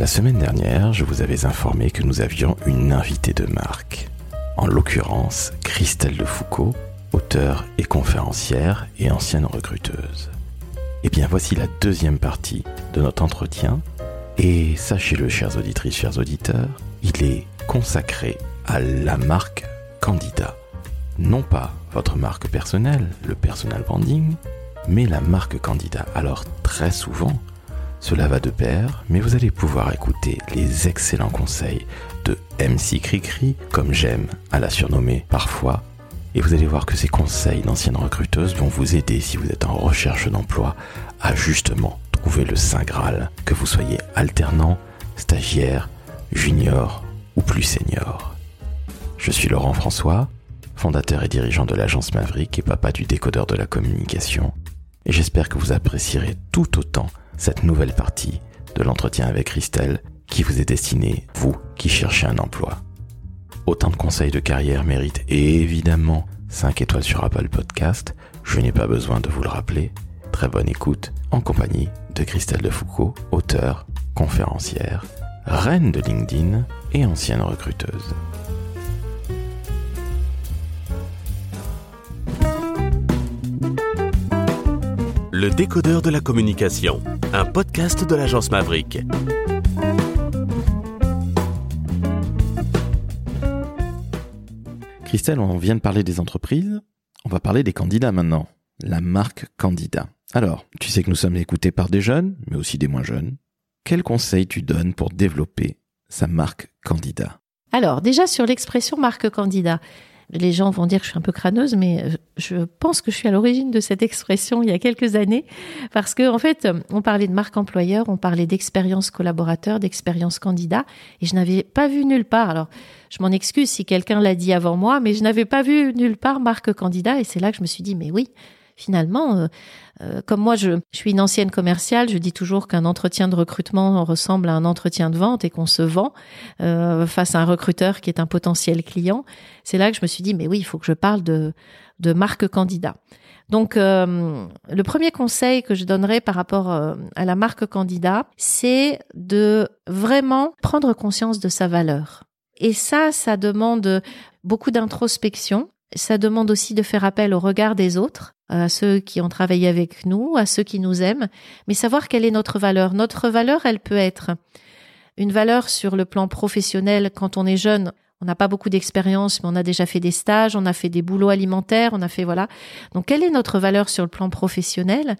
La 0.00 0.06
semaine 0.06 0.38
dernière, 0.38 0.94
je 0.94 1.04
vous 1.04 1.20
avais 1.20 1.44
informé 1.44 1.90
que 1.90 2.02
nous 2.02 2.22
avions 2.22 2.56
une 2.64 2.90
invitée 2.90 3.34
de 3.34 3.44
marque. 3.44 4.08
En 4.56 4.66
l'occurrence, 4.66 5.52
Christelle 5.62 6.16
de 6.16 6.24
Foucault, 6.24 6.74
auteure 7.12 7.66
et 7.76 7.82
conférencière 7.82 8.88
et 8.98 9.10
ancienne 9.10 9.44
recruteuse. 9.44 10.30
Eh 11.04 11.10
bien, 11.10 11.26
voici 11.28 11.54
la 11.54 11.66
deuxième 11.82 12.18
partie 12.18 12.64
de 12.94 13.02
notre 13.02 13.22
entretien. 13.22 13.82
Et 14.38 14.74
sachez-le, 14.74 15.28
chères 15.28 15.58
auditrices, 15.58 15.96
chers 15.96 16.16
auditeurs, 16.16 16.70
il 17.02 17.22
est 17.22 17.46
consacré 17.66 18.38
à 18.66 18.80
la 18.80 19.18
marque 19.18 19.66
candidat. 20.00 20.56
Non 21.18 21.42
pas 21.42 21.74
votre 21.92 22.16
marque 22.16 22.48
personnelle, 22.48 23.06
le 23.28 23.34
personal 23.34 23.82
branding, 23.82 24.32
mais 24.88 25.04
la 25.04 25.20
marque 25.20 25.60
candidat. 25.60 26.06
Alors 26.14 26.44
très 26.62 26.90
souvent, 26.90 27.38
cela 28.00 28.26
va 28.28 28.40
de 28.40 28.50
pair, 28.50 29.04
mais 29.08 29.20
vous 29.20 29.34
allez 29.34 29.50
pouvoir 29.50 29.92
écouter 29.92 30.38
les 30.54 30.88
excellents 30.88 31.28
conseils 31.28 31.86
de 32.24 32.38
MC 32.58 33.00
Cricri, 33.00 33.56
comme 33.70 33.92
j'aime 33.92 34.26
à 34.50 34.58
la 34.58 34.70
surnommer 34.70 35.26
parfois, 35.28 35.82
et 36.34 36.40
vous 36.40 36.54
allez 36.54 36.66
voir 36.66 36.86
que 36.86 36.96
ces 36.96 37.08
conseils 37.08 37.60
d'anciennes 37.60 37.96
recruteuses 37.96 38.54
vont 38.54 38.68
vous 38.68 38.96
aider 38.96 39.20
si 39.20 39.36
vous 39.36 39.48
êtes 39.48 39.66
en 39.66 39.74
recherche 39.74 40.28
d'emploi 40.28 40.76
à 41.20 41.34
justement 41.34 42.00
trouver 42.10 42.44
le 42.44 42.56
Saint 42.56 42.84
Graal, 42.84 43.30
que 43.44 43.54
vous 43.54 43.66
soyez 43.66 43.98
alternant, 44.14 44.78
stagiaire, 45.16 45.88
junior 46.32 47.04
ou 47.36 47.42
plus 47.42 47.62
senior. 47.62 48.34
Je 49.18 49.30
suis 49.30 49.48
Laurent 49.48 49.74
François, 49.74 50.28
fondateur 50.74 51.22
et 51.22 51.28
dirigeant 51.28 51.66
de 51.66 51.74
l'agence 51.74 52.14
Maverick 52.14 52.58
et 52.58 52.62
papa 52.62 52.92
du 52.92 53.04
décodeur 53.04 53.46
de 53.46 53.56
la 53.56 53.66
communication, 53.66 54.54
et 55.04 55.12
j'espère 55.12 55.50
que 55.50 55.58
vous 55.58 55.72
apprécierez 55.72 56.36
tout 56.52 56.78
autant 56.78 57.10
cette 57.40 57.64
nouvelle 57.64 57.94
partie 57.94 58.38
de 58.76 58.82
l'entretien 58.82 59.26
avec 59.26 59.46
Christelle 59.46 60.02
qui 60.26 60.42
vous 60.42 60.60
est 60.60 60.68
destinée, 60.68 61.26
vous 61.34 61.56
qui 61.74 61.88
cherchez 61.88 62.26
un 62.26 62.36
emploi. 62.36 62.76
Autant 63.66 63.88
de 63.88 63.96
conseils 63.96 64.30
de 64.30 64.40
carrière 64.40 64.84
méritent 64.84 65.24
évidemment 65.26 66.26
5 66.50 66.82
étoiles 66.82 67.02
sur 67.02 67.24
Apple 67.24 67.48
Podcast, 67.48 68.14
je 68.44 68.60
n'ai 68.60 68.72
pas 68.72 68.86
besoin 68.86 69.20
de 69.20 69.30
vous 69.30 69.42
le 69.42 69.48
rappeler. 69.48 69.90
Très 70.32 70.48
bonne 70.48 70.68
écoute 70.68 71.12
en 71.30 71.40
compagnie 71.40 71.88
de 72.14 72.24
Christelle 72.24 72.62
de 72.62 72.70
Foucault, 72.70 73.14
auteure, 73.32 73.86
conférencière, 74.14 75.06
reine 75.46 75.92
de 75.92 76.00
LinkedIn 76.00 76.66
et 76.92 77.06
ancienne 77.06 77.40
recruteuse. 77.40 78.14
Le 85.40 85.48
décodeur 85.48 86.02
de 86.02 86.10
la 86.10 86.20
communication, 86.20 87.02
un 87.32 87.46
podcast 87.46 88.06
de 88.06 88.14
l'agence 88.14 88.50
Maverick. 88.50 88.98
Christelle, 95.06 95.40
on 95.40 95.56
vient 95.56 95.76
de 95.76 95.80
parler 95.80 96.04
des 96.04 96.20
entreprises, 96.20 96.82
on 97.24 97.30
va 97.30 97.40
parler 97.40 97.62
des 97.62 97.72
candidats 97.72 98.12
maintenant. 98.12 98.48
La 98.82 99.00
marque 99.00 99.46
candidat. 99.56 100.10
Alors, 100.34 100.66
tu 100.78 100.90
sais 100.90 101.02
que 101.02 101.08
nous 101.08 101.16
sommes 101.16 101.36
écoutés 101.36 101.70
par 101.70 101.88
des 101.88 102.02
jeunes, 102.02 102.36
mais 102.50 102.58
aussi 102.58 102.76
des 102.76 102.88
moins 102.88 103.02
jeunes. 103.02 103.38
Quels 103.82 104.02
conseils 104.02 104.46
tu 104.46 104.60
donnes 104.60 104.92
pour 104.92 105.08
développer 105.08 105.78
sa 106.10 106.26
marque 106.26 106.70
candidat 106.84 107.40
Alors, 107.72 108.02
déjà 108.02 108.26
sur 108.26 108.44
l'expression 108.44 108.98
marque 108.98 109.30
candidat, 109.30 109.80
les 110.32 110.52
gens 110.52 110.70
vont 110.70 110.86
dire 110.86 111.00
que 111.00 111.04
je 111.04 111.10
suis 111.10 111.18
un 111.18 111.22
peu 111.22 111.32
crâneuse, 111.32 111.74
mais 111.74 112.02
euh, 112.02 112.16
je 112.36 112.56
pense 112.78 113.00
que 113.00 113.10
je 113.10 113.16
suis 113.16 113.28
à 113.28 113.30
l'origine 113.30 113.70
de 113.70 113.80
cette 113.80 114.02
expression 114.02 114.62
il 114.62 114.68
y 114.68 114.72
a 114.72 114.78
quelques 114.78 115.16
années, 115.16 115.44
parce 115.92 116.14
que 116.14 116.28
en 116.28 116.38
fait, 116.38 116.68
on 116.90 117.02
parlait 117.02 117.26
de 117.26 117.32
marque 117.32 117.56
employeur, 117.56 118.08
on 118.08 118.16
parlait 118.16 118.46
d'expérience 118.46 119.10
collaborateur, 119.10 119.80
d'expérience 119.80 120.38
candidat, 120.38 120.84
et 121.20 121.26
je 121.26 121.34
n'avais 121.34 121.62
pas 121.62 121.88
vu 121.88 122.04
nulle 122.04 122.24
part. 122.24 122.50
Alors, 122.50 122.68
je 123.10 123.18
m'en 123.22 123.30
excuse 123.30 123.70
si 123.70 123.84
quelqu'un 123.84 124.20
l'a 124.20 124.34
dit 124.34 124.52
avant 124.52 124.76
moi, 124.76 125.00
mais 125.00 125.14
je 125.14 125.22
n'avais 125.22 125.44
pas 125.44 125.62
vu 125.62 125.92
nulle 125.94 126.16
part 126.16 126.40
marque 126.40 126.72
candidat, 126.72 127.20
et 127.20 127.24
c'est 127.24 127.40
là 127.40 127.50
que 127.50 127.56
je 127.56 127.62
me 127.62 127.66
suis 127.66 127.82
dit, 127.82 127.94
mais 127.94 128.10
oui, 128.10 128.28
finalement, 128.80 129.36
euh, 129.36 129.46
euh, 130.00 130.22
comme 130.24 130.40
moi, 130.40 130.56
je, 130.56 130.80
suis 130.92 131.10
une 131.10 131.20
ancienne 131.20 131.50
commerciale, 131.50 132.08
je 132.08 132.18
dis 132.18 132.32
toujours 132.32 132.66
qu'un 132.66 132.84
entretien 132.84 133.28
de 133.28 133.36
recrutement 133.36 134.04
ressemble 134.04 134.48
à 134.48 134.54
un 134.54 134.64
entretien 134.64 135.10
de 135.10 135.18
vente 135.18 135.44
et 135.44 135.50
qu'on 135.50 135.66
se 135.66 135.82
vend 135.82 136.12
euh, 136.60 137.06
face 137.06 137.34
à 137.34 137.40
un 137.40 137.44
recruteur 137.44 138.00
qui 138.00 138.10
est 138.10 138.18
un 138.18 138.26
potentiel 138.26 138.82
client. 138.82 139.24
C'est 139.64 139.78
là 139.78 139.90
que 139.90 139.96
je 139.96 140.02
me 140.02 140.06
suis 140.06 140.22
dit, 140.22 140.34
mais 140.34 140.46
oui, 140.46 140.58
il 140.58 140.64
faut 140.64 140.78
que 140.78 140.86
je 140.86 140.92
parle 140.92 141.22
de, 141.22 141.52
de 141.98 142.12
marque 142.12 142.48
candidat. 142.48 142.96
Donc, 143.50 143.74
le 143.74 144.82
premier 144.84 145.10
conseil 145.10 145.64
que 145.64 145.74
je 145.74 145.84
donnerais 145.84 146.20
par 146.20 146.36
rapport 146.36 146.70
à 146.70 147.24
la 147.24 147.34
marque 147.34 147.66
candidat, 147.66 148.26
c'est 148.36 149.00
de 149.14 149.68
vraiment 149.88 150.54
prendre 150.62 150.92
conscience 150.92 151.40
de 151.40 151.48
sa 151.48 151.66
valeur. 151.66 152.22
Et 152.58 152.72
ça, 152.72 153.10
ça 153.10 153.36
demande 153.36 154.02
beaucoup 154.44 154.70
d'introspection. 154.70 155.68
Ça 155.94 156.18
demande 156.18 156.50
aussi 156.50 156.74
de 156.74 156.82
faire 156.82 157.04
appel 157.04 157.34
au 157.34 157.40
regard 157.40 157.74
des 157.74 157.96
autres 157.96 158.34
à 158.48 158.68
ceux 158.68 158.98
qui 158.98 159.20
ont 159.20 159.28
travaillé 159.28 159.68
avec 159.68 160.06
nous, 160.06 160.36
à 160.36 160.44
ceux 160.44 160.64
qui 160.64 160.80
nous 160.80 161.02
aiment, 161.02 161.28
mais 161.68 161.74
savoir 161.74 162.08
quelle 162.08 162.24
est 162.24 162.30
notre 162.30 162.58
valeur. 162.58 162.94
Notre 162.94 163.28
valeur, 163.28 163.64
elle 163.64 163.78
peut 163.78 163.96
être 163.96 164.32
une 165.16 165.32
valeur 165.32 165.68
sur 165.68 165.96
le 165.96 166.04
plan 166.04 166.28
professionnel 166.28 167.10
quand 167.14 167.36
on 167.36 167.46
est 167.46 167.56
jeune. 167.56 167.92
On 168.20 168.26
n'a 168.26 168.34
pas 168.34 168.48
beaucoup 168.48 168.68
d'expérience, 168.68 169.42
mais 169.42 169.48
on 169.48 169.56
a 169.56 169.62
déjà 169.62 169.86
fait 169.86 170.00
des 170.00 170.10
stages, 170.10 170.54
on 170.54 170.66
a 170.66 170.72
fait 170.72 170.88
des 170.88 171.00
boulots 171.00 171.30
alimentaires, 171.30 171.90
on 171.94 172.02
a 172.02 172.08
fait 172.08 172.24
voilà. 172.24 172.48
Donc 172.92 173.06
quelle 173.06 173.22
est 173.22 173.30
notre 173.30 173.58
valeur 173.58 173.88
sur 173.88 174.04
le 174.04 174.10
plan 174.10 174.28
professionnel? 174.30 175.16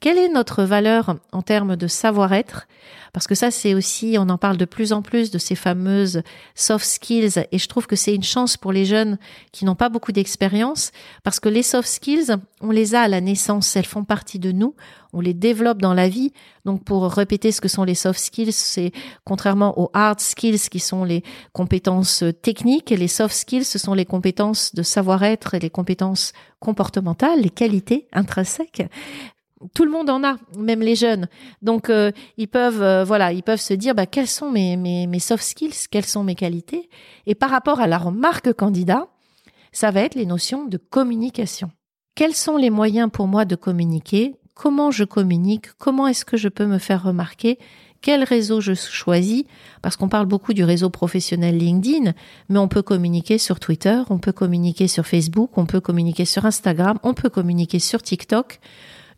Quelle 0.00 0.18
est 0.18 0.28
notre 0.28 0.64
valeur 0.64 1.16
en 1.32 1.42
termes 1.42 1.76
de 1.76 1.86
savoir-être? 1.86 2.66
Parce 3.14 3.28
que 3.28 3.36
ça, 3.36 3.52
c'est 3.52 3.74
aussi, 3.74 4.16
on 4.18 4.28
en 4.28 4.38
parle 4.38 4.56
de 4.56 4.64
plus 4.64 4.92
en 4.92 5.00
plus 5.00 5.30
de 5.30 5.38
ces 5.38 5.54
fameuses 5.54 6.22
soft 6.56 6.84
skills, 6.84 7.46
et 7.52 7.58
je 7.58 7.68
trouve 7.68 7.86
que 7.86 7.94
c'est 7.94 8.14
une 8.14 8.24
chance 8.24 8.56
pour 8.56 8.72
les 8.72 8.84
jeunes 8.84 9.18
qui 9.52 9.64
n'ont 9.64 9.76
pas 9.76 9.88
beaucoup 9.88 10.10
d'expérience, 10.10 10.90
parce 11.22 11.38
que 11.38 11.48
les 11.48 11.62
soft 11.62 11.88
skills, 11.88 12.34
on 12.60 12.72
les 12.72 12.96
a 12.96 13.02
à 13.02 13.08
la 13.08 13.20
naissance, 13.20 13.76
elles 13.76 13.86
font 13.86 14.02
partie 14.02 14.40
de 14.40 14.50
nous, 14.50 14.74
on 15.12 15.20
les 15.20 15.32
développe 15.32 15.80
dans 15.80 15.94
la 15.94 16.08
vie. 16.08 16.32
Donc, 16.64 16.82
pour 16.82 17.08
répéter 17.08 17.52
ce 17.52 17.60
que 17.60 17.68
sont 17.68 17.84
les 17.84 17.94
soft 17.94 18.18
skills, 18.18 18.52
c'est 18.52 18.90
contrairement 19.24 19.78
aux 19.78 19.90
hard 19.94 20.18
skills 20.18 20.68
qui 20.68 20.80
sont 20.80 21.04
les 21.04 21.22
compétences 21.52 22.24
techniques, 22.42 22.90
les 22.90 23.06
soft 23.06 23.34
skills, 23.34 23.64
ce 23.64 23.78
sont 23.78 23.94
les 23.94 24.06
compétences 24.06 24.74
de 24.74 24.82
savoir-être 24.82 25.54
et 25.54 25.60
les 25.60 25.70
compétences 25.70 26.32
comportementales, 26.58 27.42
les 27.42 27.50
qualités 27.50 28.08
intrinsèques 28.12 28.82
tout 29.72 29.84
le 29.84 29.90
monde 29.90 30.10
en 30.10 30.22
a, 30.24 30.36
même 30.58 30.80
les 30.80 30.96
jeunes. 30.96 31.28
Donc 31.62 31.88
euh, 31.90 32.10
ils 32.36 32.48
peuvent 32.48 32.82
euh, 32.82 33.32
ils 33.32 33.42
peuvent 33.42 33.60
se 33.60 33.74
dire 33.74 33.94
bah 33.94 34.06
quelles 34.06 34.28
sont 34.28 34.50
mes, 34.50 34.76
mes 34.76 35.06
mes 35.06 35.18
soft 35.18 35.44
skills, 35.44 35.88
quelles 35.90 36.04
sont 36.04 36.24
mes 36.24 36.34
qualités? 36.34 36.88
Et 37.26 37.34
par 37.34 37.50
rapport 37.50 37.80
à 37.80 37.86
la 37.86 37.98
remarque 37.98 38.52
candidat, 38.52 39.08
ça 39.72 39.90
va 39.90 40.00
être 40.00 40.14
les 40.14 40.26
notions 40.26 40.66
de 40.66 40.76
communication. 40.76 41.70
Quels 42.14 42.34
sont 42.34 42.56
les 42.56 42.70
moyens 42.70 43.10
pour 43.12 43.26
moi 43.26 43.44
de 43.44 43.56
communiquer? 43.56 44.36
Comment 44.54 44.92
je 44.92 45.02
communique? 45.02 45.72
Comment 45.78 46.06
est-ce 46.06 46.24
que 46.24 46.36
je 46.36 46.48
peux 46.48 46.66
me 46.66 46.78
faire 46.78 47.02
remarquer? 47.02 47.58
Quel 48.04 48.22
réseau 48.22 48.60
je 48.60 48.74
choisis, 48.74 49.44
parce 49.80 49.96
qu'on 49.96 50.10
parle 50.10 50.26
beaucoup 50.26 50.52
du 50.52 50.62
réseau 50.62 50.90
professionnel 50.90 51.56
LinkedIn, 51.56 52.12
mais 52.50 52.58
on 52.58 52.68
peut 52.68 52.82
communiquer 52.82 53.38
sur 53.38 53.58
Twitter, 53.58 54.02
on 54.10 54.18
peut 54.18 54.30
communiquer 54.30 54.88
sur 54.88 55.06
Facebook, 55.06 55.56
on 55.56 55.64
peut 55.64 55.80
communiquer 55.80 56.26
sur 56.26 56.44
Instagram, 56.44 56.98
on 57.02 57.14
peut 57.14 57.30
communiquer 57.30 57.78
sur 57.78 58.02
TikTok 58.02 58.60